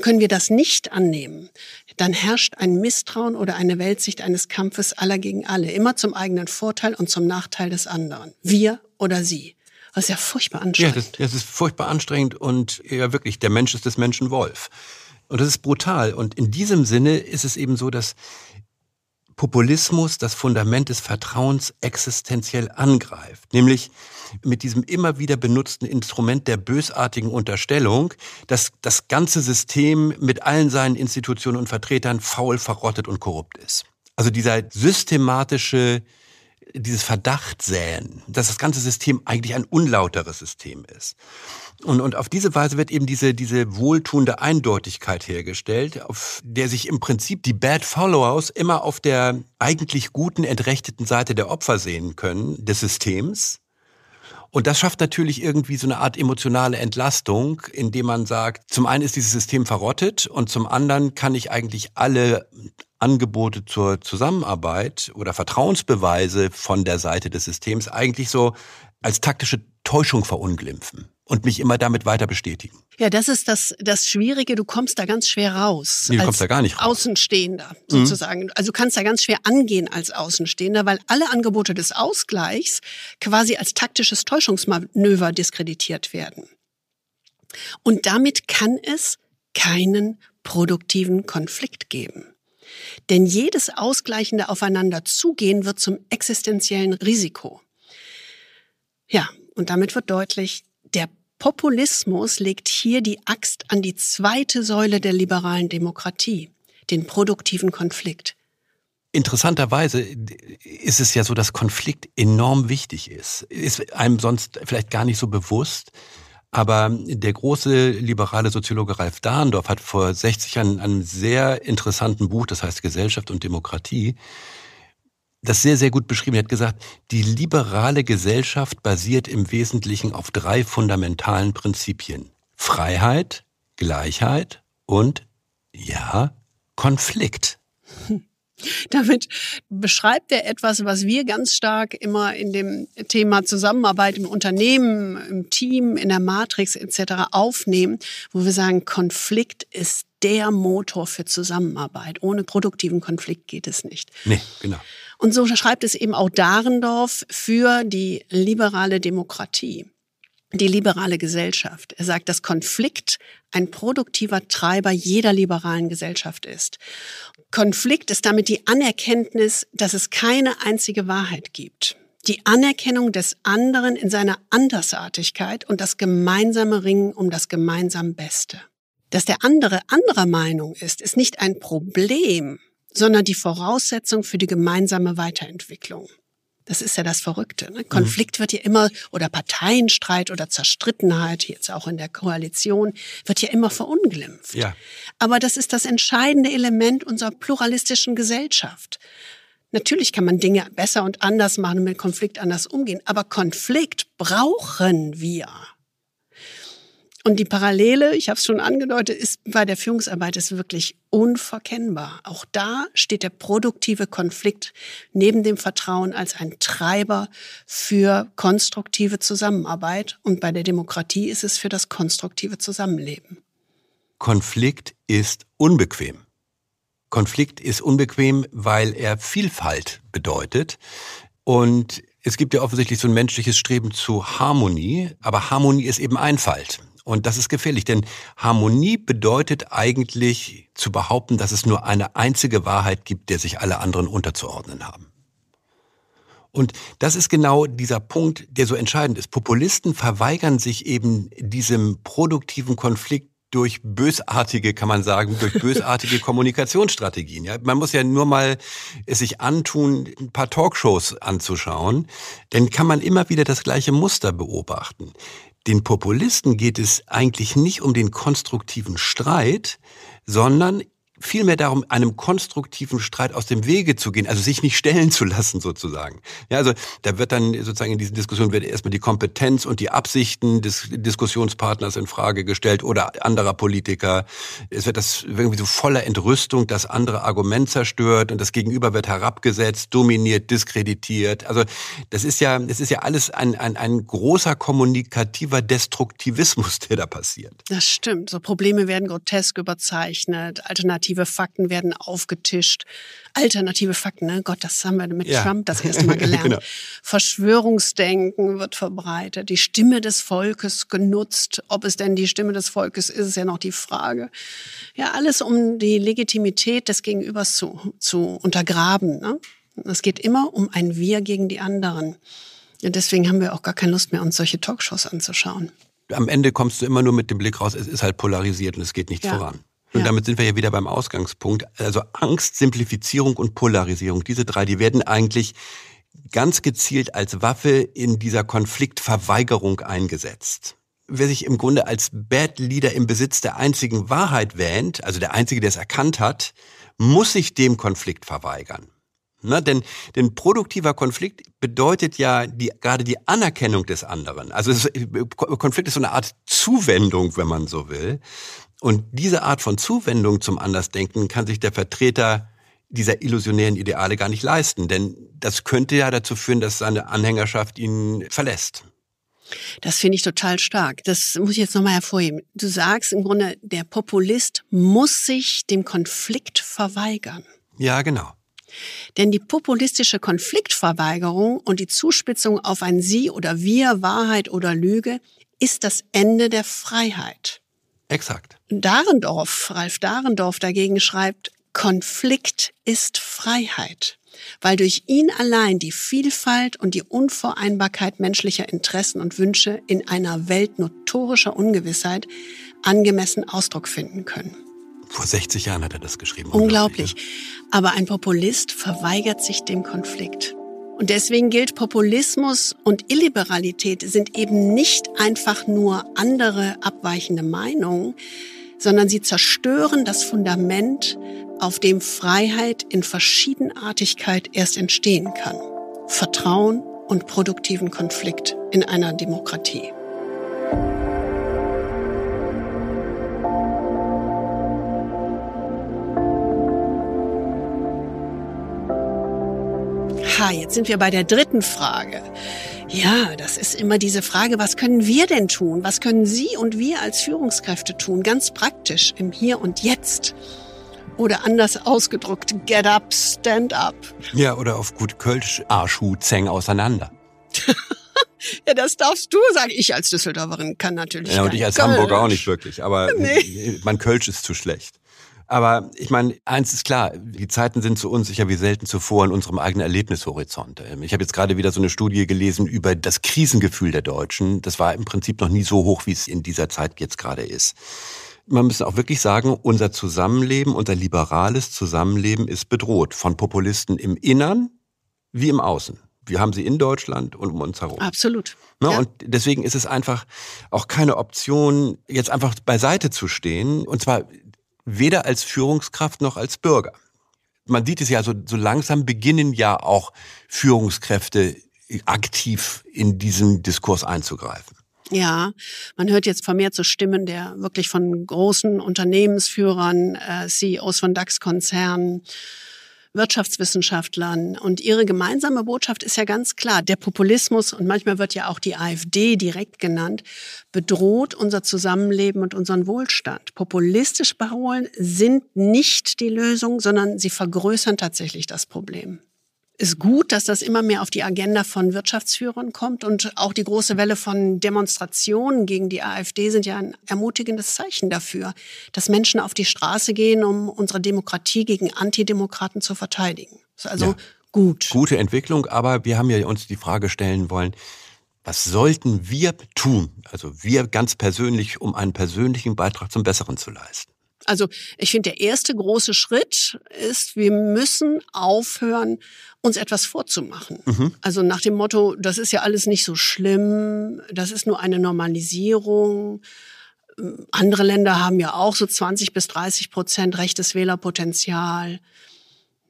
[0.00, 1.50] Können wir das nicht annehmen,
[1.96, 6.48] dann herrscht ein Misstrauen oder eine Weltsicht eines Kampfes aller gegen alle, immer zum eigenen
[6.48, 8.32] Vorteil und zum Nachteil des anderen.
[8.42, 9.56] Wir oder sie.
[9.94, 10.96] Das ist ja furchtbar anstrengend.
[10.96, 14.70] Ja, das, das ist furchtbar anstrengend und ja wirklich, der Mensch ist des Menschen Wolf.
[15.28, 16.12] Und das ist brutal.
[16.12, 18.14] Und in diesem Sinne ist es eben so, dass
[19.36, 23.52] Populismus das Fundament des Vertrauens existenziell angreift.
[23.52, 23.90] Nämlich
[24.44, 28.14] mit diesem immer wieder benutzten Instrument der bösartigen Unterstellung,
[28.46, 33.84] dass das ganze System mit allen seinen Institutionen und Vertretern faul, verrottet und korrupt ist.
[34.16, 36.02] Also dieser systematische
[36.74, 41.16] dieses Verdachtsäen, dass das ganze System eigentlich ein unlauteres System ist.
[41.84, 46.88] Und, und auf diese Weise wird eben diese, diese wohltuende Eindeutigkeit hergestellt, auf der sich
[46.88, 52.16] im Prinzip die Bad Followers immer auf der eigentlich guten, entrechteten Seite der Opfer sehen
[52.16, 53.62] können, des Systems,
[54.54, 59.02] und das schafft natürlich irgendwie so eine Art emotionale Entlastung, indem man sagt, zum einen
[59.02, 62.50] ist dieses System verrottet und zum anderen kann ich eigentlich alle
[62.98, 68.52] Angebote zur Zusammenarbeit oder Vertrauensbeweise von der Seite des Systems eigentlich so
[69.00, 72.76] als taktische Täuschung verunglimpfen und mich immer damit weiter bestätigen.
[72.98, 74.54] Ja, das ist das, das Schwierige.
[74.54, 76.06] Du kommst da ganz schwer raus.
[76.08, 76.98] Nee, du kommst da gar nicht raus.
[76.98, 77.76] Außenstehender mhm.
[77.88, 78.44] sozusagen.
[78.44, 78.50] Mhm.
[78.54, 82.80] Also du kannst da ganz schwer angehen als Außenstehender, weil alle Angebote des Ausgleichs
[83.20, 86.48] quasi als taktisches Täuschungsmanöver diskreditiert werden.
[87.82, 89.18] Und damit kann es
[89.54, 92.26] keinen produktiven Konflikt geben.
[93.10, 97.60] Denn jedes ausgleichende Aufeinanderzugehen wird zum existenziellen Risiko.
[99.08, 100.64] Ja, und damit wird deutlich,
[101.42, 106.50] Populismus legt hier die Axt an die zweite Säule der liberalen Demokratie,
[106.88, 108.36] den produktiven Konflikt.
[109.10, 113.42] Interessanterweise ist es ja so, dass Konflikt enorm wichtig ist.
[113.48, 115.90] Ist einem sonst vielleicht gar nicht so bewusst.
[116.52, 122.28] Aber der große liberale Soziologe Ralf Dahndorf hat vor 60 Jahren in einem sehr interessanten
[122.28, 124.14] Buch, das heißt Gesellschaft und Demokratie,
[125.42, 126.36] das sehr, sehr gut beschrieben.
[126.36, 132.30] Er hat gesagt, die liberale Gesellschaft basiert im Wesentlichen auf drei fundamentalen Prinzipien.
[132.54, 133.44] Freiheit,
[133.76, 135.26] Gleichheit und,
[135.74, 136.34] ja,
[136.76, 137.58] Konflikt.
[138.90, 139.26] Damit
[139.68, 145.50] beschreibt er etwas, was wir ganz stark immer in dem Thema Zusammenarbeit im Unternehmen, im
[145.50, 147.32] Team, in der Matrix etc.
[147.32, 147.98] aufnehmen,
[148.30, 152.22] wo wir sagen, Konflikt ist der Motor für Zusammenarbeit.
[152.22, 154.12] Ohne produktiven Konflikt geht es nicht.
[154.24, 154.78] Nee, genau.
[155.22, 159.86] Und so schreibt es eben auch Dahrendorf für die liberale Demokratie
[160.54, 161.94] die liberale Gesellschaft.
[161.96, 163.18] Er sagt, dass Konflikt
[163.52, 166.78] ein produktiver Treiber jeder liberalen Gesellschaft ist.
[167.50, 171.96] Konflikt ist damit die Anerkenntnis, dass es keine einzige Wahrheit gibt.
[172.26, 178.60] Die Anerkennung des anderen in seiner Andersartigkeit und das gemeinsame Ringen um das gemeinsam Beste.
[179.08, 182.60] Dass der andere anderer Meinung ist, ist nicht ein Problem,
[182.94, 186.08] sondern die Voraussetzung für die gemeinsame Weiterentwicklung.
[186.64, 187.72] Das ist ja das Verrückte.
[187.72, 187.84] Ne?
[187.84, 192.92] Konflikt wird ja immer, oder Parteienstreit oder Zerstrittenheit, jetzt auch in der Koalition,
[193.24, 194.54] wird ja immer verunglimpft.
[194.54, 194.74] Ja.
[195.18, 199.00] Aber das ist das entscheidende Element unserer pluralistischen Gesellschaft.
[199.72, 204.06] Natürlich kann man Dinge besser und anders machen und mit Konflikt anders umgehen, aber Konflikt
[204.18, 205.48] brauchen wir.
[207.24, 212.20] Und die Parallele, ich habe es schon angedeutet, ist bei der Führungsarbeit ist wirklich unverkennbar.
[212.24, 214.72] Auch da steht der produktive Konflikt
[215.12, 217.28] neben dem Vertrauen als ein Treiber
[217.64, 220.18] für konstruktive Zusammenarbeit.
[220.22, 223.38] Und bei der Demokratie ist es für das konstruktive Zusammenleben.
[224.18, 226.26] Konflikt ist unbequem.
[227.10, 230.78] Konflikt ist unbequem, weil er Vielfalt bedeutet.
[231.44, 236.16] Und es gibt ja offensichtlich so ein menschliches Streben zu Harmonie, aber Harmonie ist eben
[236.16, 236.80] Einfalt.
[237.04, 242.64] Und das ist gefährlich, denn Harmonie bedeutet eigentlich zu behaupten, dass es nur eine einzige
[242.64, 245.12] Wahrheit gibt, der sich alle anderen unterzuordnen haben.
[246.52, 249.30] Und das ist genau dieser Punkt, der so entscheidend ist.
[249.30, 257.44] Populisten verweigern sich eben diesem produktiven Konflikt durch bösartige, kann man sagen, durch bösartige Kommunikationsstrategien.
[257.44, 258.58] Ja, man muss ja nur mal
[259.06, 262.08] es sich antun, ein paar Talkshows anzuschauen,
[262.50, 265.12] dann kann man immer wieder das gleiche Muster beobachten.
[265.66, 269.78] Den Populisten geht es eigentlich nicht um den konstruktiven Streit,
[270.26, 270.82] sondern
[271.22, 275.24] vielmehr darum, einem konstruktiven Streit aus dem Wege zu gehen, also sich nicht stellen zu
[275.24, 276.20] lassen sozusagen.
[276.50, 279.90] Ja, also da wird dann sozusagen in diesen Diskussionen wird erstmal die Kompetenz und die
[279.90, 284.26] Absichten des Diskussionspartners in Frage gestellt oder anderer Politiker.
[284.70, 289.08] Es wird das irgendwie so voller Entrüstung das andere Argument zerstört und das Gegenüber wird
[289.08, 291.44] herabgesetzt, dominiert, diskreditiert.
[291.46, 291.62] Also
[292.10, 297.06] das ist ja, es ist ja alles ein, ein, ein großer kommunikativer Destruktivismus, der da
[297.06, 297.54] passiert.
[297.68, 298.30] Das stimmt.
[298.30, 302.84] So Probleme werden grotesk überzeichnet, alternativ alternative Fakten werden aufgetischt.
[303.34, 304.42] Alternative Fakten, ne?
[304.42, 305.42] Gott, das haben wir mit ja.
[305.42, 306.44] Trump das erste Mal gelernt.
[306.44, 306.58] genau.
[307.02, 311.62] Verschwörungsdenken wird verbreitet, die Stimme des Volkes genutzt.
[311.68, 314.30] Ob es denn die Stimme des Volkes ist, ist ja noch die Frage.
[314.94, 319.20] Ja, alles um die Legitimität des Gegenübers zu, zu untergraben.
[319.20, 319.38] Ne?
[319.84, 322.16] Es geht immer um ein Wir gegen die anderen.
[322.82, 325.70] Und deswegen haben wir auch gar keine Lust mehr, uns solche Talkshows anzuschauen.
[326.12, 328.82] Am Ende kommst du immer nur mit dem Blick raus, es ist halt polarisiert und
[328.82, 329.38] es geht nicht ja.
[329.38, 329.60] voran.
[329.92, 330.06] Und ja.
[330.06, 331.64] damit sind wir ja wieder beim Ausgangspunkt.
[331.78, 335.54] Also Angst, Simplifizierung und Polarisierung, diese drei, die werden eigentlich
[336.30, 340.76] ganz gezielt als Waffe in dieser Konfliktverweigerung eingesetzt.
[341.08, 345.34] Wer sich im Grunde als Bad Leader im Besitz der einzigen Wahrheit wähnt, also der
[345.34, 346.54] Einzige, der es erkannt hat,
[346.96, 348.86] muss sich dem Konflikt verweigern.
[349.42, 349.82] Na, denn,
[350.14, 354.52] denn produktiver Konflikt bedeutet ja die, gerade die Anerkennung des anderen.
[354.52, 354.88] Also es,
[355.36, 358.20] Konflikt ist so eine Art Zuwendung, wenn man so will.
[358.82, 362.48] Und diese Art von Zuwendung zum Andersdenken kann sich der Vertreter
[362.88, 367.78] dieser illusionären Ideale gar nicht leisten, denn das könnte ja dazu führen, dass seine Anhängerschaft
[367.78, 368.82] ihn verlässt.
[369.82, 371.04] Das finde ich total stark.
[371.04, 372.40] Das muss ich jetzt nochmal hervorheben.
[372.54, 377.44] Du sagst im Grunde, der Populist muss sich dem Konflikt verweigern.
[377.78, 378.32] Ja, genau.
[379.16, 385.20] Denn die populistische Konfliktverweigerung und die Zuspitzung auf ein Sie oder Wir, Wahrheit oder Lüge
[385.60, 387.61] ist das Ende der Freiheit.
[388.12, 388.56] Exakt.
[388.68, 394.18] Dahrendorf, Ralf Dahrendorf dagegen schreibt, Konflikt ist Freiheit,
[394.60, 400.48] weil durch ihn allein die Vielfalt und die Unvereinbarkeit menschlicher Interessen und Wünsche in einer
[400.48, 402.26] Welt notorischer Ungewissheit
[402.82, 404.56] angemessen Ausdruck finden können.
[405.08, 406.50] Vor 60 Jahren hat er das geschrieben.
[406.50, 407.14] Unglaublich.
[407.70, 410.54] Aber ein Populist verweigert sich dem Konflikt.
[410.98, 418.14] Und deswegen gilt, Populismus und Illiberalität sind eben nicht einfach nur andere abweichende Meinungen,
[418.78, 421.18] sondern sie zerstören das Fundament,
[421.60, 425.56] auf dem Freiheit in Verschiedenartigkeit erst entstehen kann.
[426.08, 429.92] Vertrauen und produktiven Konflikt in einer Demokratie.
[440.42, 442.20] Ha, jetzt sind wir bei der dritten Frage.
[442.88, 445.84] Ja, das ist immer diese Frage, was können wir denn tun?
[445.84, 448.24] Was können Sie und wir als Führungskräfte tun?
[448.24, 450.34] Ganz praktisch im Hier und Jetzt.
[451.16, 453.94] Oder anders ausgedrückt, get up, stand up.
[454.32, 457.12] Ja, oder auf gut Kölsch, Arschhu, Zeng auseinander.
[458.66, 459.70] ja, das darfst du sagen.
[459.72, 461.36] Ich als Düsseldorferin kann natürlich.
[461.36, 461.88] Ja, und ich als Kölsch.
[461.88, 462.82] Hamburger auch nicht wirklich.
[462.82, 463.78] Aber nee.
[463.84, 464.96] mein Kölsch ist zu schlecht.
[465.52, 469.32] Aber ich meine, eins ist klar, die Zeiten sind so unsicher wie selten zuvor in
[469.32, 470.82] unserem eigenen Erlebnishorizont.
[470.90, 474.62] Ähm, ich habe jetzt gerade wieder so eine Studie gelesen über das Krisengefühl der Deutschen.
[474.62, 477.42] Das war im Prinzip noch nie so hoch, wie es in dieser Zeit jetzt gerade
[477.42, 477.76] ist.
[478.46, 484.16] Man muss auch wirklich sagen, unser Zusammenleben, unser liberales Zusammenleben ist bedroht von Populisten im
[484.16, 484.70] Innern
[485.32, 485.98] wie im Außen.
[486.24, 487.98] Wir haben sie in Deutschland und um uns herum.
[487.98, 488.56] Absolut.
[488.82, 488.98] Ja.
[488.98, 490.24] Und deswegen ist es einfach
[490.70, 493.86] auch keine Option, jetzt einfach beiseite zu stehen.
[493.86, 494.24] Und zwar
[494.84, 496.92] weder als Führungskraft noch als Bürger.
[497.66, 500.12] Man sieht es ja, so, so langsam beginnen ja auch
[500.48, 501.56] Führungskräfte
[502.06, 504.76] aktiv in diesen Diskurs einzugreifen.
[505.10, 505.52] Ja,
[505.96, 512.22] man hört jetzt vermehrt so Stimmen der wirklich von großen Unternehmensführern, äh, CEOs von DAX-Konzernen,
[513.14, 514.56] Wirtschaftswissenschaftlern.
[514.56, 518.58] Und ihre gemeinsame Botschaft ist ja ganz klar, der Populismus, und manchmal wird ja auch
[518.58, 520.22] die AfD direkt genannt,
[520.72, 523.54] bedroht unser Zusammenleben und unseren Wohlstand.
[523.54, 529.20] Populistisch Parolen sind nicht die Lösung, sondern sie vergrößern tatsächlich das Problem
[529.82, 533.64] ist gut, dass das immer mehr auf die Agenda von Wirtschaftsführern kommt und auch die
[533.64, 538.54] große Welle von Demonstrationen gegen die AfD sind ja ein ermutigendes Zeichen dafür,
[538.92, 543.58] dass Menschen auf die Straße gehen, um unsere Demokratie gegen Antidemokraten zu verteidigen.
[543.82, 544.16] Also ja.
[544.52, 544.88] gut.
[544.90, 547.74] Gute Entwicklung, aber wir haben ja uns die Frage stellen wollen,
[548.44, 553.70] was sollten wir tun, also wir ganz persönlich, um einen persönlichen Beitrag zum Besseren zu
[553.72, 554.11] leisten?
[554.46, 554.68] Also
[554.98, 556.78] ich finde, der erste große Schritt
[557.08, 559.18] ist, wir müssen aufhören,
[559.60, 560.80] uns etwas vorzumachen.
[560.84, 561.14] Mhm.
[561.20, 564.98] Also nach dem Motto, das ist ja alles nicht so schlimm, das ist nur eine
[564.98, 566.42] Normalisierung.
[567.50, 572.00] Andere Länder haben ja auch so 20 bis 30 Prozent rechtes Wählerpotenzial.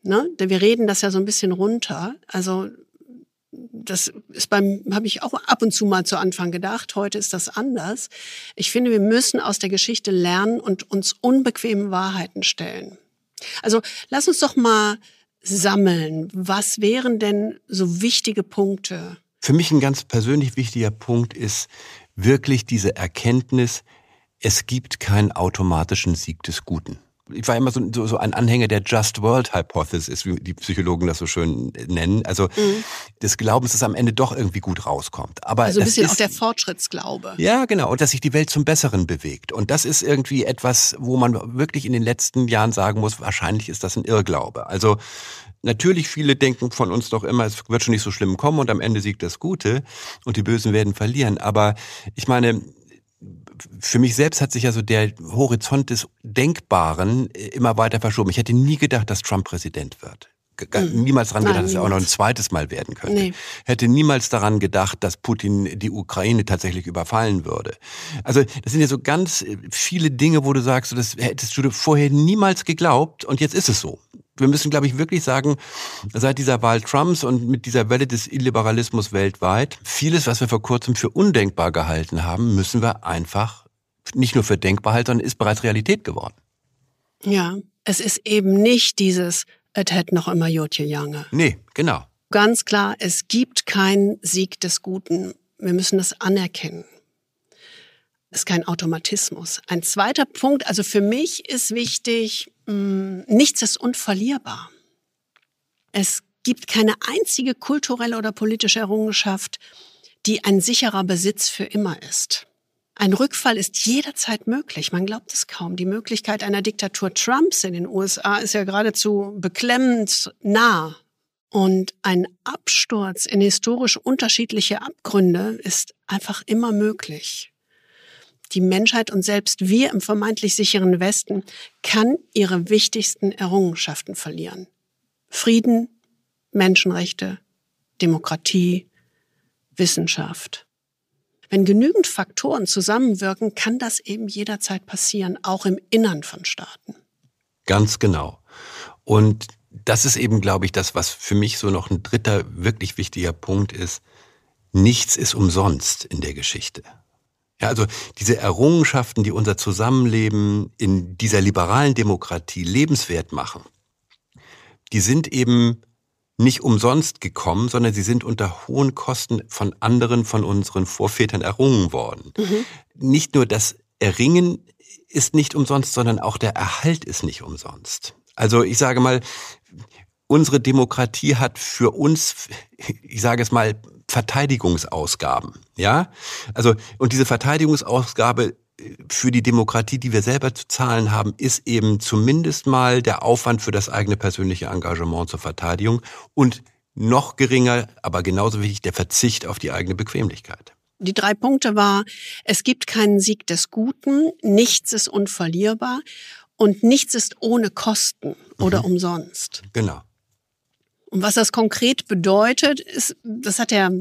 [0.02, 0.28] Ne?
[0.38, 2.14] Wir reden das ja so ein bisschen runter.
[2.26, 2.68] Also
[3.52, 6.96] das ist beim, habe ich auch ab und zu mal zu Anfang gedacht.
[6.96, 8.08] Heute ist das anders.
[8.56, 12.98] Ich finde, wir müssen aus der Geschichte lernen und uns unbequemen Wahrheiten stellen.
[13.62, 14.98] Also lass uns doch mal
[15.42, 16.28] sammeln.
[16.32, 19.18] Was wären denn so wichtige Punkte?
[19.40, 21.68] Für mich ein ganz persönlich wichtiger Punkt ist
[22.14, 23.82] wirklich diese Erkenntnis,
[24.38, 26.98] es gibt keinen automatischen Sieg des Guten
[27.34, 31.06] ich war immer so, so, so ein Anhänger der Just World Hypothesis, wie die Psychologen
[31.06, 32.24] das so schön nennen.
[32.26, 32.84] Also mhm.
[33.22, 35.46] des Glaubens, dass am Ende doch irgendwie gut rauskommt.
[35.46, 37.34] Aber also ein bisschen ist, auch der Fortschrittsglaube.
[37.38, 37.90] Ja, genau.
[37.90, 39.52] Und dass sich die Welt zum Besseren bewegt.
[39.52, 43.68] Und das ist irgendwie etwas, wo man wirklich in den letzten Jahren sagen muss, wahrscheinlich
[43.68, 44.66] ist das ein Irrglaube.
[44.66, 44.98] Also
[45.64, 48.68] Natürlich, viele denken von uns doch immer, es wird schon nicht so schlimm kommen und
[48.68, 49.84] am Ende siegt das Gute
[50.24, 51.38] und die Bösen werden verlieren.
[51.38, 51.76] Aber
[52.16, 52.60] ich meine,
[53.80, 58.30] für mich selbst hat sich ja so der Horizont des Denkbaren äh, immer weiter verschoben.
[58.30, 60.28] Ich hätte nie gedacht, dass Trump Präsident wird.
[60.74, 61.02] Mhm.
[61.02, 63.14] Niemals daran gedacht, dass er auch noch ein zweites Mal werden könnte.
[63.14, 63.32] Nee.
[63.64, 67.74] Hätte niemals daran gedacht, dass Putin die Ukraine tatsächlich überfallen würde.
[68.22, 71.70] Also das sind ja so ganz äh, viele Dinge, wo du sagst, das hättest du
[71.70, 73.98] vorher niemals geglaubt und jetzt ist es so
[74.36, 75.56] wir müssen, glaube ich, wirklich sagen,
[76.12, 80.62] seit dieser Wahl Trumps und mit dieser Welle des Illiberalismus weltweit, vieles, was wir vor
[80.62, 83.66] kurzem für undenkbar gehalten haben, müssen wir einfach
[84.14, 86.34] nicht nur für denkbar halten, sondern ist bereits Realität geworden.
[87.24, 91.26] Ja, es ist eben nicht dieses, es hätte noch immer Jotje Jange.
[91.30, 92.04] Nee, genau.
[92.30, 95.34] Ganz klar, es gibt keinen Sieg des Guten.
[95.58, 96.84] Wir müssen das anerkennen.
[98.32, 99.60] Ist kein Automatismus.
[99.68, 104.70] Ein zweiter Punkt, also für mich ist wichtig, Mm, nichts ist unverlierbar.
[105.92, 109.58] Es gibt keine einzige kulturelle oder politische Errungenschaft,
[110.26, 112.46] die ein sicherer Besitz für immer ist.
[112.94, 114.92] Ein Rückfall ist jederzeit möglich.
[114.92, 115.76] Man glaubt es kaum.
[115.76, 120.96] Die Möglichkeit einer Diktatur Trumps in den USA ist ja geradezu beklemmend nah.
[121.48, 127.51] Und ein Absturz in historisch unterschiedliche Abgründe ist einfach immer möglich.
[128.54, 131.44] Die Menschheit und selbst wir im vermeintlich sicheren Westen
[131.82, 134.66] kann ihre wichtigsten Errungenschaften verlieren.
[135.28, 135.88] Frieden,
[136.52, 137.38] Menschenrechte,
[138.00, 138.90] Demokratie,
[139.74, 140.66] Wissenschaft.
[141.48, 146.94] Wenn genügend Faktoren zusammenwirken, kann das eben jederzeit passieren, auch im Innern von Staaten.
[147.66, 148.38] Ganz genau.
[149.04, 152.98] Und das ist eben, glaube ich, das, was für mich so noch ein dritter wirklich
[152.98, 154.02] wichtiger Punkt ist.
[154.72, 156.82] Nichts ist umsonst in der Geschichte.
[157.62, 157.86] Ja, also
[158.18, 163.62] diese Errungenschaften, die unser Zusammenleben in dieser liberalen Demokratie lebenswert machen,
[164.92, 165.80] die sind eben
[166.38, 171.92] nicht umsonst gekommen, sondern sie sind unter hohen Kosten von anderen, von unseren Vorvätern errungen
[171.92, 172.32] worden.
[172.36, 172.64] Mhm.
[172.96, 174.66] Nicht nur das Erringen
[175.08, 178.14] ist nicht umsonst, sondern auch der Erhalt ist nicht umsonst.
[178.34, 179.20] Also ich sage mal,
[180.26, 182.48] unsere Demokratie hat für uns,
[183.02, 183.80] ich sage es mal,
[184.12, 185.54] Verteidigungsausgaben.
[185.76, 186.10] Ja,
[186.52, 188.56] also und diese Verteidigungsausgabe
[189.10, 193.62] für die Demokratie, die wir selber zu zahlen haben, ist eben zumindest mal der Aufwand
[193.62, 196.02] für das eigene persönliche Engagement zur Verteidigung
[196.34, 196.62] und
[196.94, 200.74] noch geringer, aber genauso wichtig, der Verzicht auf die eigene Bequemlichkeit.
[200.98, 202.04] Die drei Punkte war,
[202.44, 206.00] es gibt keinen Sieg des Guten, nichts ist unverlierbar
[206.56, 208.92] und nichts ist ohne Kosten oder mhm.
[208.92, 209.62] umsonst.
[209.72, 210.02] Genau.
[211.12, 213.92] Und was das konkret bedeutet, ist, das hat der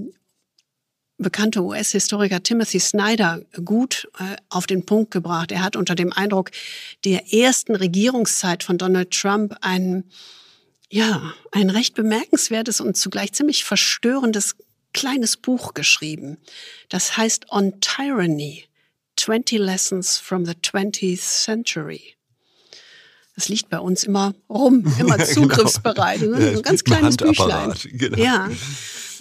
[1.18, 5.52] bekannte US-Historiker Timothy Snyder gut äh, auf den Punkt gebracht.
[5.52, 6.52] Er hat unter dem Eindruck
[7.04, 10.06] der ersten Regierungszeit von Donald Trump ein,
[10.90, 14.56] ja, ein recht bemerkenswertes und zugleich ziemlich verstörendes
[14.94, 16.38] kleines Buch geschrieben.
[16.88, 18.64] Das heißt On Tyranny,
[19.18, 22.16] 20 Lessons from the 20th Century.
[23.36, 25.30] Das liegt bei uns immer rum, immer genau.
[25.30, 26.22] zugriffsbereit.
[26.22, 26.52] Ne?
[26.54, 27.74] So ein ganz kleines Büchlein.
[27.94, 28.18] Genau.
[28.18, 28.50] Ja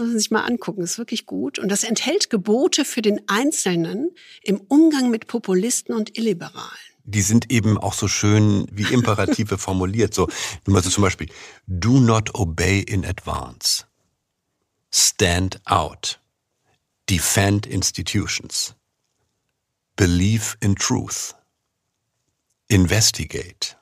[0.01, 0.83] muss man sich mal angucken.
[0.83, 1.59] Ist wirklich gut.
[1.59, 4.11] Und das enthält Gebote für den Einzelnen
[4.43, 6.55] im Umgang mit Populisten und Illiberalen.
[7.05, 10.15] Die sind eben auch so schön wie Imperative formuliert.
[10.15, 10.29] So,
[10.67, 11.29] nur mal so zum Beispiel,
[11.67, 13.85] do not obey in advance.
[14.93, 16.21] Stand out.
[17.09, 18.75] Defend institutions.
[19.97, 21.35] Believe in truth.
[22.69, 23.77] Investigate.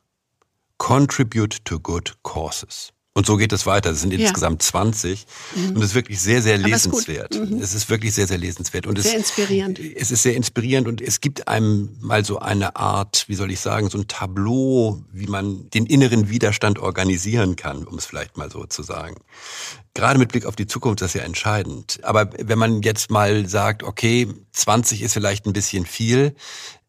[0.79, 2.93] Contribute to good causes.
[3.18, 3.91] Und so geht es weiter.
[3.91, 4.20] Es sind ja.
[4.20, 5.26] insgesamt 20
[5.57, 5.68] mhm.
[5.70, 7.35] und es ist wirklich sehr, sehr lesenswert.
[7.35, 7.61] Ist mhm.
[7.61, 8.87] Es ist wirklich sehr, sehr lesenswert.
[8.87, 9.81] Und sehr es, inspirierend.
[9.81, 13.59] Es ist sehr inspirierend und es gibt einem mal so eine Art, wie soll ich
[13.59, 18.53] sagen, so ein Tableau, wie man den inneren Widerstand organisieren kann, um es vielleicht mal
[18.53, 19.16] so zu sagen.
[19.95, 21.99] Gerade mit Blick auf die Zukunft ist das ja entscheidend.
[22.05, 26.37] Aber wenn man jetzt mal sagt, okay, 20 ist vielleicht ein bisschen viel,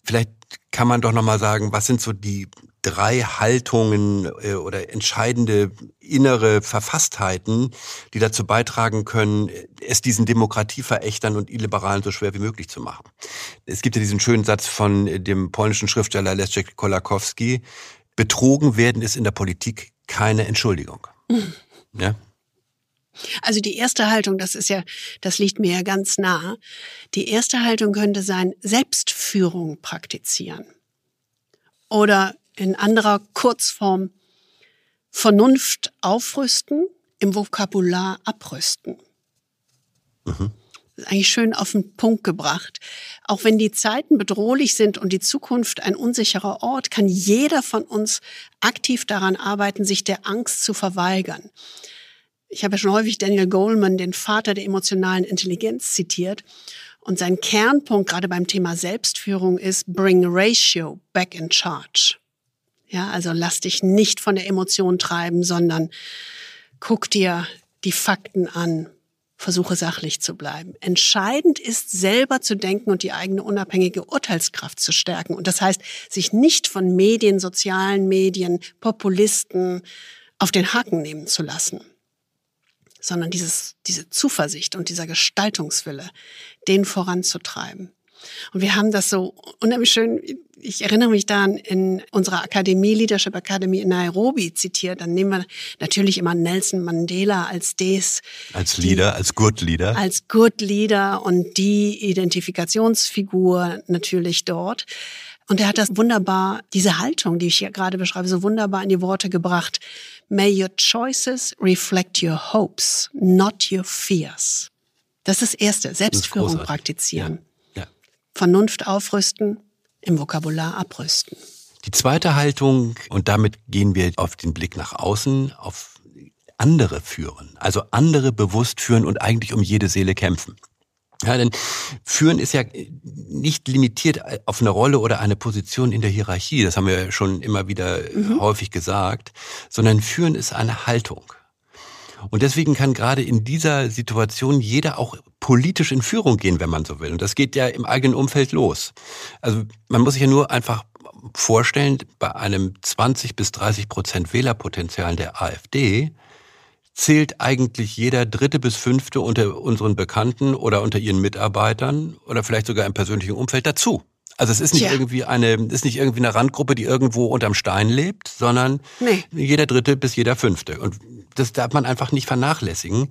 [0.04, 0.30] vielleicht
[0.70, 2.48] kann man doch noch mal sagen, was sind so die
[2.82, 7.72] drei Haltungen äh, oder entscheidende innere Verfasstheiten,
[8.14, 9.50] die dazu beitragen können,
[9.86, 13.04] es diesen Demokratieverächtern und Illiberalen so schwer wie möglich zu machen.
[13.66, 17.62] Es gibt ja diesen schönen Satz von dem polnischen Schriftsteller Leszek Kolakowski,
[18.16, 21.08] betrogen werden ist in der Politik keine Entschuldigung.
[21.30, 21.54] Mhm.
[21.98, 22.14] Ja?
[23.42, 24.84] Also die erste Haltung, das ist ja,
[25.22, 26.56] das liegt mir ja ganz nah.
[27.16, 30.66] Die erste Haltung könnte sein, Selbstführung praktizieren.
[31.90, 34.12] Oder in anderer Kurzform
[35.12, 36.88] Vernunft aufrüsten,
[37.20, 38.98] im Vokabular abrüsten.
[40.26, 40.52] Mhm.
[41.06, 42.80] Eigentlich schön auf den Punkt gebracht.
[43.24, 47.84] Auch wenn die Zeiten bedrohlich sind und die Zukunft ein unsicherer Ort, kann jeder von
[47.84, 48.20] uns
[48.60, 51.50] aktiv daran arbeiten, sich der Angst zu verweigern.
[52.50, 56.44] Ich habe ja schon häufig Daniel Goleman, den Vater der emotionalen Intelligenz, zitiert.
[57.00, 62.18] Und sein Kernpunkt gerade beim Thema Selbstführung ist Bring Ratio back in charge.
[62.90, 65.90] Ja, also lass dich nicht von der Emotion treiben, sondern
[66.80, 67.48] guck dir
[67.84, 68.90] die Fakten an.
[69.38, 70.74] Versuche sachlich zu bleiben.
[70.82, 75.34] Entscheidend ist, selber zu denken und die eigene unabhängige Urteilskraft zu stärken.
[75.34, 79.82] Und das heißt, sich nicht von Medien, sozialen Medien, Populisten
[80.40, 81.80] auf den Haken nehmen zu lassen,
[83.00, 86.10] sondern dieses, diese Zuversicht und dieser Gestaltungswille,
[86.68, 87.94] den voranzutreiben.
[88.54, 90.22] Und wir haben das so unheimlich schön,
[90.62, 95.46] ich erinnere mich daran, in unserer Akademie, Leadership Academy in Nairobi zitiert, dann nehmen wir
[95.80, 98.22] natürlich immer Nelson Mandela als des.
[98.54, 99.98] Als Leader, die, als Good Leader.
[99.98, 104.86] Als Good Leader und die Identifikationsfigur natürlich dort.
[105.48, 108.90] Und er hat das wunderbar, diese Haltung, die ich hier gerade beschreibe, so wunderbar in
[108.90, 109.80] die Worte gebracht.
[110.30, 114.70] May your choices reflect your hopes, not your fears.
[115.24, 117.36] Das ist das Erste, Selbstführung das praktizieren.
[117.36, 117.49] Ja.
[118.40, 119.60] Vernunft aufrüsten,
[120.00, 121.38] im Vokabular abrüsten.
[121.84, 125.96] Die zweite Haltung, und damit gehen wir auf den Blick nach außen, auf
[126.58, 130.56] andere führen, also andere bewusst führen und eigentlich um jede Seele kämpfen.
[131.26, 131.50] Ja, denn
[132.06, 132.64] führen ist ja
[133.04, 136.64] nicht limitiert auf eine Rolle oder eine Position in der Hierarchie.
[136.64, 138.40] Das haben wir schon immer wieder mhm.
[138.40, 139.34] häufig gesagt,
[139.70, 141.26] sondern führen ist eine Haltung.
[142.30, 146.86] Und deswegen kann gerade in dieser Situation jeder auch politisch in Führung gehen, wenn man
[146.86, 147.12] so will.
[147.12, 148.94] Und das geht ja im eigenen Umfeld los.
[149.42, 150.84] Also man muss sich ja nur einfach
[151.36, 156.12] vorstellen, bei einem 20 bis 30 Prozent Wählerpotenzial der AfD
[156.94, 162.68] zählt eigentlich jeder dritte bis fünfte unter unseren Bekannten oder unter ihren Mitarbeitern oder vielleicht
[162.68, 164.04] sogar im persönlichen Umfeld dazu.
[164.38, 164.94] Also es ist nicht Tja.
[164.94, 169.24] irgendwie eine, ist nicht irgendwie eine Randgruppe, die irgendwo unterm Stein lebt, sondern nee.
[169.32, 170.80] jeder dritte bis jeder fünfte.
[170.80, 170.98] Und
[171.36, 173.10] das darf man einfach nicht vernachlässigen.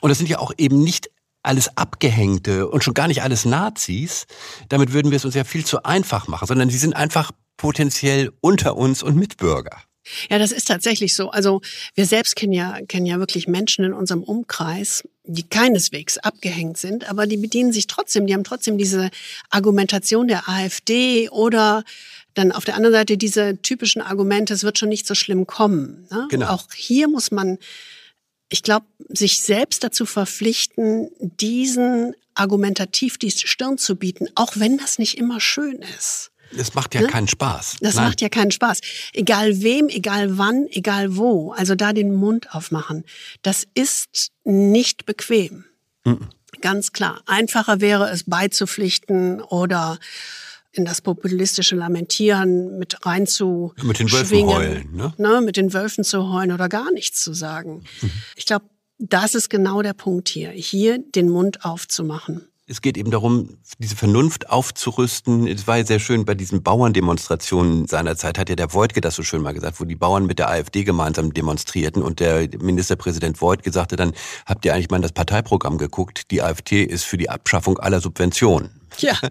[0.00, 1.10] Und das sind ja auch eben nicht
[1.42, 4.26] alles Abgehängte und schon gar nicht alles Nazis.
[4.68, 8.32] Damit würden wir es uns ja viel zu einfach machen, sondern sie sind einfach potenziell
[8.40, 9.82] unter uns und Mitbürger.
[10.30, 11.30] Ja, das ist tatsächlich so.
[11.30, 11.60] Also
[11.94, 17.08] wir selbst kennen ja, kennen ja wirklich Menschen in unserem Umkreis, die keineswegs abgehängt sind,
[17.08, 19.10] aber die bedienen sich trotzdem, die haben trotzdem diese
[19.50, 21.84] Argumentation der AfD oder
[22.38, 26.06] dann auf der anderen Seite diese typischen Argumente, es wird schon nicht so schlimm kommen.
[26.10, 26.28] Ne?
[26.30, 26.48] Genau.
[26.48, 27.58] Auch hier muss man,
[28.48, 34.98] ich glaube, sich selbst dazu verpflichten, diesen argumentativ die Stirn zu bieten, auch wenn das
[34.98, 36.30] nicht immer schön ist.
[36.56, 37.08] Es macht ja ne?
[37.08, 37.76] keinen Spaß.
[37.80, 38.04] Das Nein.
[38.06, 38.80] macht ja keinen Spaß.
[39.12, 41.52] Egal wem, egal wann, egal wo.
[41.52, 43.04] Also da den Mund aufmachen.
[43.42, 45.64] Das ist nicht bequem.
[46.04, 46.28] Mhm.
[46.62, 47.20] Ganz klar.
[47.26, 49.98] Einfacher wäre es beizupflichten oder
[50.72, 55.14] in das populistische Lamentieren mit rein zu Mit den Wölfen heulen, ne?
[55.16, 55.40] ne?
[55.40, 57.84] Mit den Wölfen zu heulen oder gar nichts zu sagen.
[58.00, 58.10] Mhm.
[58.36, 58.66] Ich glaube,
[58.98, 60.50] das ist genau der Punkt hier.
[60.50, 65.46] Hier den Mund aufzumachen es geht eben darum, diese Vernunft aufzurüsten.
[65.46, 69.22] Es war ja sehr schön bei diesen Bauerndemonstrationen seinerzeit, hat ja der Voigtke das so
[69.22, 73.72] schön mal gesagt, wo die Bauern mit der AfD gemeinsam demonstrierten und der Ministerpräsident Voigtke
[73.72, 74.12] sagte dann,
[74.44, 76.30] habt ihr eigentlich mal in das Parteiprogramm geguckt?
[76.30, 78.70] Die AfD ist für die Abschaffung aller Subventionen.
[78.98, 79.14] Ja.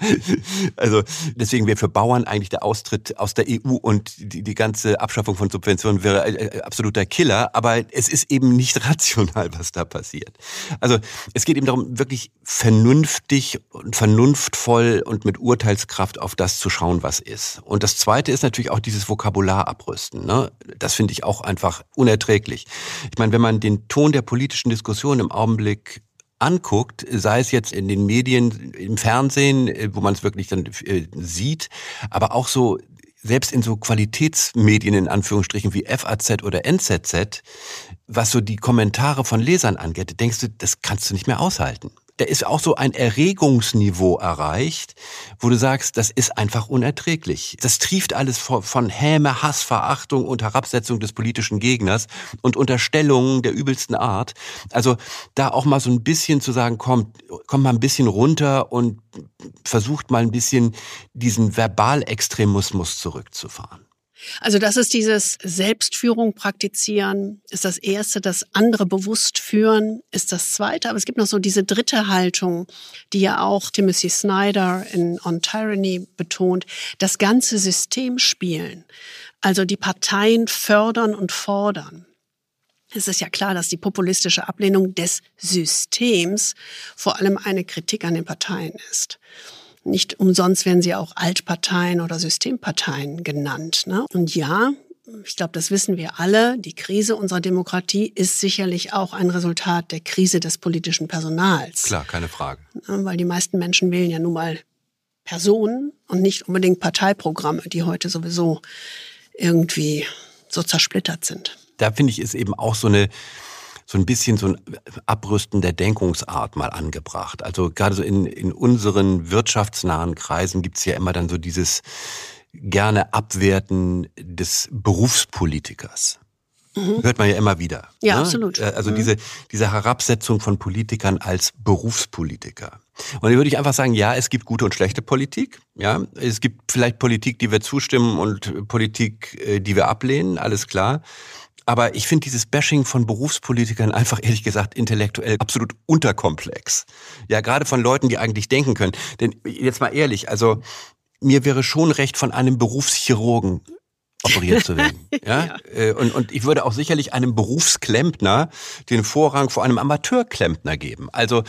[0.76, 1.04] Also
[1.36, 5.36] deswegen wäre für Bauern eigentlich der Austritt aus der EU und die, die ganze Abschaffung
[5.36, 7.56] von Subventionen wäre äh, absoluter Killer.
[7.56, 10.38] Aber es ist eben nicht rational, was da passiert.
[10.80, 10.98] Also
[11.34, 17.04] es geht eben darum, wirklich vernünftig und vernunftvoll und mit Urteilskraft auf das zu schauen,
[17.04, 17.62] was ist.
[17.64, 20.26] Und das Zweite ist natürlich auch dieses Vokabular abrüsten.
[20.26, 20.52] Ne?
[20.78, 22.66] Das finde ich auch einfach unerträglich.
[23.12, 26.02] Ich meine, wenn man den Ton der politischen Diskussion im Augenblick
[26.40, 30.66] anguckt, sei es jetzt in den Medien, im Fernsehen, äh, wo man es wirklich dann
[30.86, 31.70] äh, sieht,
[32.10, 32.78] aber auch so
[33.24, 37.42] selbst in so Qualitätsmedien in Anführungsstrichen wie FAZ oder NZZ,
[38.08, 41.92] was so die Kommentare von Lesern angeht, denkst du, das kannst du nicht mehr aushalten
[42.18, 44.96] da ist auch so ein Erregungsniveau erreicht,
[45.40, 47.58] wo du sagst, das ist einfach unerträglich.
[47.62, 52.08] Das trieft alles von Häme, Hass, Verachtung und Herabsetzung des politischen Gegners
[52.42, 54.34] und Unterstellungen der übelsten Art.
[54.72, 54.98] Also
[55.36, 59.00] da auch mal so ein bisschen zu sagen, kommt, kommt mal ein bisschen runter und
[59.64, 60.76] versucht mal ein bisschen
[61.14, 63.87] diesen Verbalextremismus zurückzufahren.
[64.42, 68.22] Also das ist dieses Selbstführung praktizieren, ist das Erste.
[68.22, 70.90] Das andere bewusst führen ist das Zweite.
[70.90, 72.68] Aber es gibt noch so diese dritte Haltung,
[73.14, 76.66] die ja auch Timothy Snyder in On Tyranny betont,
[76.98, 78.86] das ganze System spielen.
[79.42, 82.06] Also die Parteien fördern und fordern.
[82.94, 86.56] Es ist ja klar, dass die populistische Ablehnung des Systems
[86.96, 89.20] vor allem eine Kritik an den Parteien ist.
[89.88, 93.84] Nicht umsonst werden sie auch Altparteien oder Systemparteien genannt.
[93.88, 94.06] Ne?
[94.14, 94.74] Und ja,
[95.24, 99.94] ich glaube, das wissen wir alle, die Krise unserer Demokratie ist sicherlich auch ein Resultat
[99.94, 101.84] der Krise des politischen Personals.
[101.84, 102.60] Klar, keine Frage.
[102.88, 103.06] Ne?
[103.06, 104.60] Weil die meisten Menschen wählen ja nun mal
[105.24, 108.62] Personen und nicht unbedingt Parteiprogramme, die heute sowieso
[109.38, 110.06] irgendwie
[110.50, 111.58] so zersplittert sind.
[111.78, 113.08] Da finde ich, ist eben auch so eine
[113.90, 114.58] so ein bisschen so ein
[115.06, 117.42] Abrüsten der Denkungsart mal angebracht.
[117.42, 121.82] Also gerade so in, in unseren wirtschaftsnahen Kreisen gibt's ja immer dann so dieses
[122.54, 126.20] gerne Abwerten des Berufspolitikers.
[126.76, 127.02] Mhm.
[127.02, 127.88] Hört man ja immer wieder.
[128.02, 128.22] Ja, ne?
[128.22, 128.60] absolut.
[128.60, 128.96] Äh, also mhm.
[128.96, 129.16] diese,
[129.54, 132.82] diese Herabsetzung von Politikern als Berufspolitiker.
[133.22, 135.60] Und da würde ich einfach sagen, ja, es gibt gute und schlechte Politik.
[135.76, 140.68] Ja, es gibt vielleicht Politik, die wir zustimmen und Politik, äh, die wir ablehnen, alles
[140.68, 141.02] klar.
[141.68, 146.86] Aber ich finde dieses Bashing von Berufspolitikern einfach ehrlich gesagt intellektuell absolut unterkomplex.
[147.28, 148.94] Ja, gerade von Leuten, die eigentlich denken können.
[149.20, 150.62] Denn jetzt mal ehrlich, also
[151.20, 153.62] mir wäre schon recht von einem Berufschirurgen
[154.24, 155.08] operiert zu werden.
[155.26, 155.46] ja?
[155.46, 155.58] ja.
[155.74, 158.50] Äh, und, und ich würde auch sicherlich einem Berufsklempner
[158.90, 161.10] den Vorrang vor einem Amateurklempner geben.
[161.12, 161.44] Also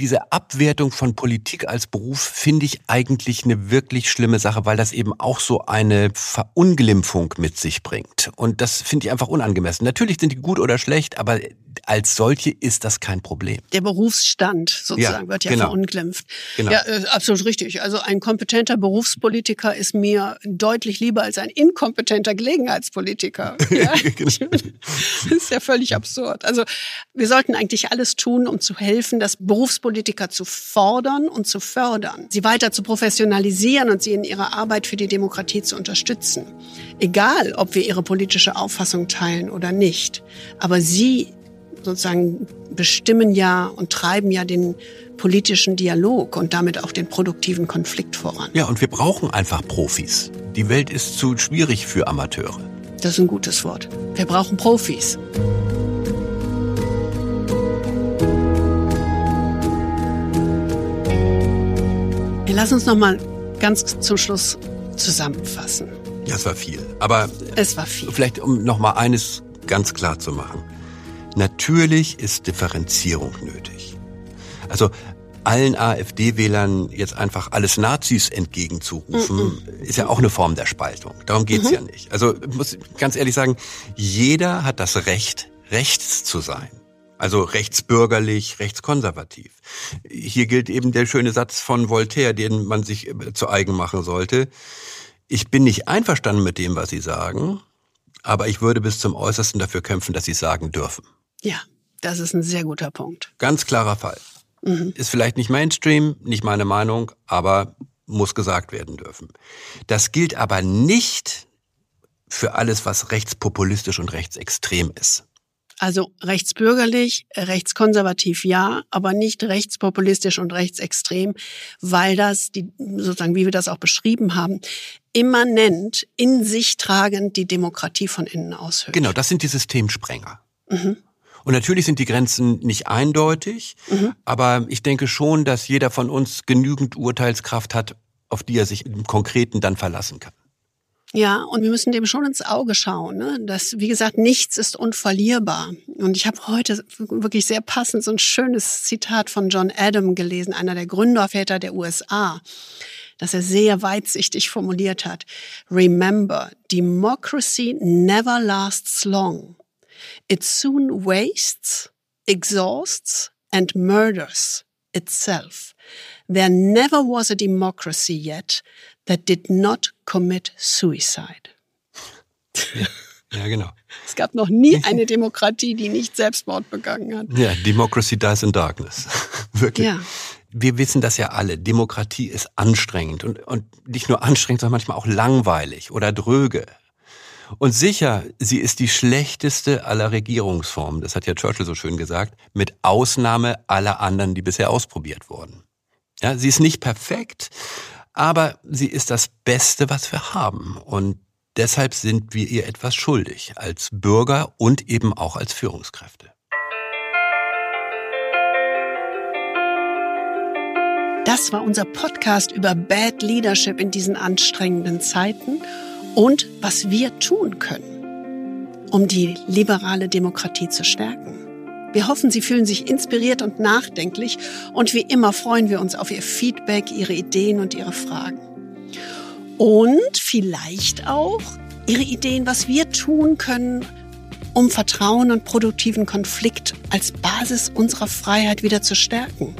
[0.00, 4.92] diese Abwertung von Politik als Beruf finde ich eigentlich eine wirklich schlimme Sache, weil das
[4.92, 8.30] eben auch so eine Verunglimpfung mit sich bringt.
[8.36, 9.84] Und das finde ich einfach unangemessen.
[9.84, 11.40] Natürlich sind die gut oder schlecht, aber
[11.86, 13.58] als solche ist das kein Problem.
[13.72, 15.64] Der Berufsstand sozusagen ja, wird ja genau.
[15.64, 16.26] verunglimpft.
[16.56, 16.70] Genau.
[16.70, 17.82] Ja, äh, absolut richtig.
[17.82, 23.56] Also ein kompetenter Berufspolitiker ist mir deutlich lieber als ein inkompetenter Gelegenheitspolitiker.
[23.72, 23.94] Ja?
[24.16, 24.50] Genau.
[24.50, 26.44] das ist ja völlig absurd.
[26.44, 26.64] Also
[27.14, 32.26] wir sollten eigentlich alles tun, um zu helfen, das Berufspolitiker zu fordern und zu fördern,
[32.28, 36.44] sie weiter zu professionalisieren und sie in ihrer Arbeit für die Demokratie zu unterstützen.
[37.00, 40.22] Egal, ob wir ihre politische Auffassung teilen oder nicht.
[40.58, 41.28] Aber sie
[41.84, 44.74] sozusagen bestimmen ja und treiben ja den
[45.16, 48.50] politischen Dialog und damit auch den produktiven Konflikt voran.
[48.54, 50.30] Ja, und wir brauchen einfach Profis.
[50.56, 52.60] Die Welt ist zu schwierig für Amateure.
[53.00, 53.88] Das ist ein gutes Wort.
[54.14, 55.18] Wir brauchen Profis.
[62.46, 63.18] Wir lassen uns noch mal
[63.60, 64.58] ganz zum Schluss
[64.96, 65.88] zusammenfassen.
[66.26, 66.80] Ja, es war viel.
[67.00, 68.10] Aber es war viel.
[68.12, 70.62] Vielleicht um noch mal eines ganz klar zu machen.
[71.36, 73.96] Natürlich ist Differenzierung nötig.
[74.68, 74.90] Also
[75.44, 79.82] allen AfD-Wählern jetzt einfach alles Nazis entgegenzurufen, mhm.
[79.82, 81.14] ist ja auch eine Form der Spaltung.
[81.26, 81.74] Darum geht's mhm.
[81.74, 82.12] ja nicht.
[82.12, 83.56] Also ich muss ganz ehrlich sagen,
[83.96, 86.70] jeder hat das Recht, rechts zu sein.
[87.18, 89.52] Also rechtsbürgerlich, rechtskonservativ.
[90.08, 94.02] Hier gilt eben der schöne Satz von Voltaire, den man sich äh, zu eigen machen
[94.02, 94.48] sollte.
[95.28, 97.60] Ich bin nicht einverstanden mit dem, was Sie sagen,
[98.24, 101.04] aber ich würde bis zum Äußersten dafür kämpfen, dass Sie sagen dürfen.
[101.42, 101.60] Ja,
[102.00, 103.32] das ist ein sehr guter Punkt.
[103.38, 104.18] Ganz klarer Fall.
[104.62, 104.92] Mhm.
[104.96, 109.28] Ist vielleicht nicht Mainstream, nicht meine Meinung, aber muss gesagt werden dürfen.
[109.86, 111.48] Das gilt aber nicht
[112.28, 115.24] für alles, was rechtspopulistisch und rechtsextrem ist.
[115.78, 121.34] Also rechtsbürgerlich, rechtskonservativ ja, aber nicht rechtspopulistisch und rechtsextrem,
[121.80, 124.60] weil das, die, sozusagen, wie wir das auch beschrieben haben,
[125.12, 128.94] immanent, in sich tragend die Demokratie von innen aushöhlt.
[128.94, 130.40] Genau, das sind die Systemsprenger.
[130.70, 130.98] Mhm.
[131.44, 134.14] Und natürlich sind die Grenzen nicht eindeutig, mhm.
[134.24, 137.96] aber ich denke schon, dass jeder von uns genügend Urteilskraft hat,
[138.28, 140.32] auf die er sich im Konkreten dann verlassen kann.
[141.14, 143.18] Ja, und wir müssen dem schon ins Auge schauen.
[143.18, 143.38] Ne?
[143.42, 145.72] Dass, wie gesagt, nichts ist unverlierbar.
[145.98, 150.54] Und ich habe heute wirklich sehr passend so ein schönes Zitat von John Adam gelesen,
[150.54, 152.40] einer der Gründerväter der USA,
[153.18, 155.24] das er sehr weitsichtig formuliert hat.
[155.70, 159.56] Remember, democracy never lasts long.
[160.32, 161.90] It soon wastes,
[162.26, 164.64] exhausts, and murders
[164.94, 165.74] itself.
[166.26, 168.62] There never was a democracy yet
[169.04, 171.50] that did not commit suicide.
[172.74, 172.86] Ja,
[173.34, 173.72] ja, genau.
[174.06, 177.26] Es gab noch nie eine Demokratie, die nicht Selbstmord begangen hat.
[177.36, 179.06] Ja, Democracy dies in darkness.
[179.52, 179.86] Wirklich.
[179.86, 180.00] Ja.
[180.48, 181.58] Wir wissen das ja alle.
[181.58, 186.64] Demokratie ist anstrengend und, und nicht nur anstrengend, sondern manchmal auch langweilig oder dröge.
[187.58, 192.34] Und sicher, sie ist die schlechteste aller Regierungsformen, das hat ja Churchill so schön gesagt,
[192.54, 195.64] mit Ausnahme aller anderen, die bisher ausprobiert wurden.
[196.20, 197.50] Ja, sie ist nicht perfekt,
[198.12, 200.76] aber sie ist das Beste, was wir haben.
[200.76, 201.18] Und
[201.56, 206.32] deshalb sind wir ihr etwas schuldig, als Bürger und eben auch als Führungskräfte.
[211.24, 215.62] Das war unser Podcast über Bad Leadership in diesen anstrengenden Zeiten
[216.14, 221.38] und was wir tun können, um die liberale Demokratie zu stärken.
[221.92, 224.38] Wir hoffen, Sie fühlen sich inspiriert und nachdenklich
[224.72, 228.38] und wie immer freuen wir uns auf Ihr Feedback, Ihre Ideen und Ihre Fragen.
[229.58, 231.42] Und vielleicht auch
[231.86, 233.84] Ihre Ideen, was wir tun können,
[234.54, 239.54] um Vertrauen und produktiven Konflikt als Basis unserer Freiheit wieder zu stärken.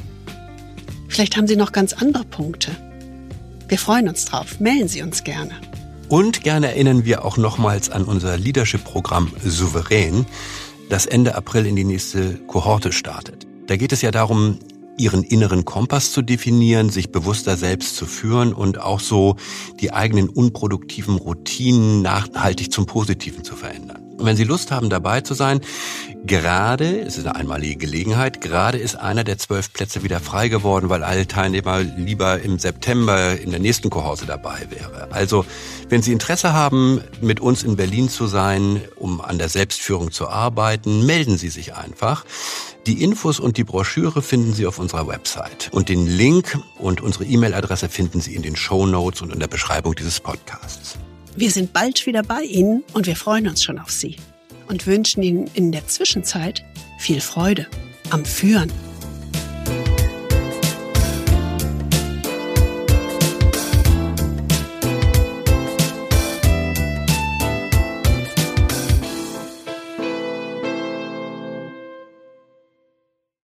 [1.09, 2.70] Vielleicht haben Sie noch ganz andere Punkte.
[3.69, 4.61] Wir freuen uns drauf.
[4.61, 5.53] Melden Sie uns gerne.
[6.12, 10.26] Und gerne erinnern wir auch nochmals an unser Leadership-Programm Souverän,
[10.90, 13.47] das Ende April in die nächste Kohorte startet.
[13.66, 14.59] Da geht es ja darum,
[14.98, 19.36] ihren inneren Kompass zu definieren, sich bewusster selbst zu führen und auch so
[19.80, 24.02] die eigenen unproduktiven Routinen nachhaltig zum Positiven zu verändern.
[24.23, 25.61] Und wenn Sie Lust haben, dabei zu sein,
[26.24, 30.89] Gerade, es ist eine einmalige Gelegenheit, gerade ist einer der zwölf Plätze wieder frei geworden,
[30.89, 35.09] weil alle Teilnehmer lieber im September in der nächsten Kohorte dabei wäre.
[35.11, 35.44] Also,
[35.89, 40.28] wenn Sie Interesse haben, mit uns in Berlin zu sein, um an der Selbstführung zu
[40.28, 42.24] arbeiten, melden Sie sich einfach.
[42.86, 45.70] Die Infos und die Broschüre finden Sie auf unserer Website.
[45.73, 49.49] Und den Link und unsere E-Mail-Adresse finden Sie in den Show Notes und in der
[49.49, 50.99] Beschreibung dieses Podcasts.
[51.34, 54.16] Wir sind bald wieder bei Ihnen und wir freuen uns schon auf Sie
[54.68, 56.62] und wünschen Ihnen in der Zwischenzeit
[56.98, 57.66] viel Freude
[58.10, 58.70] am Führen.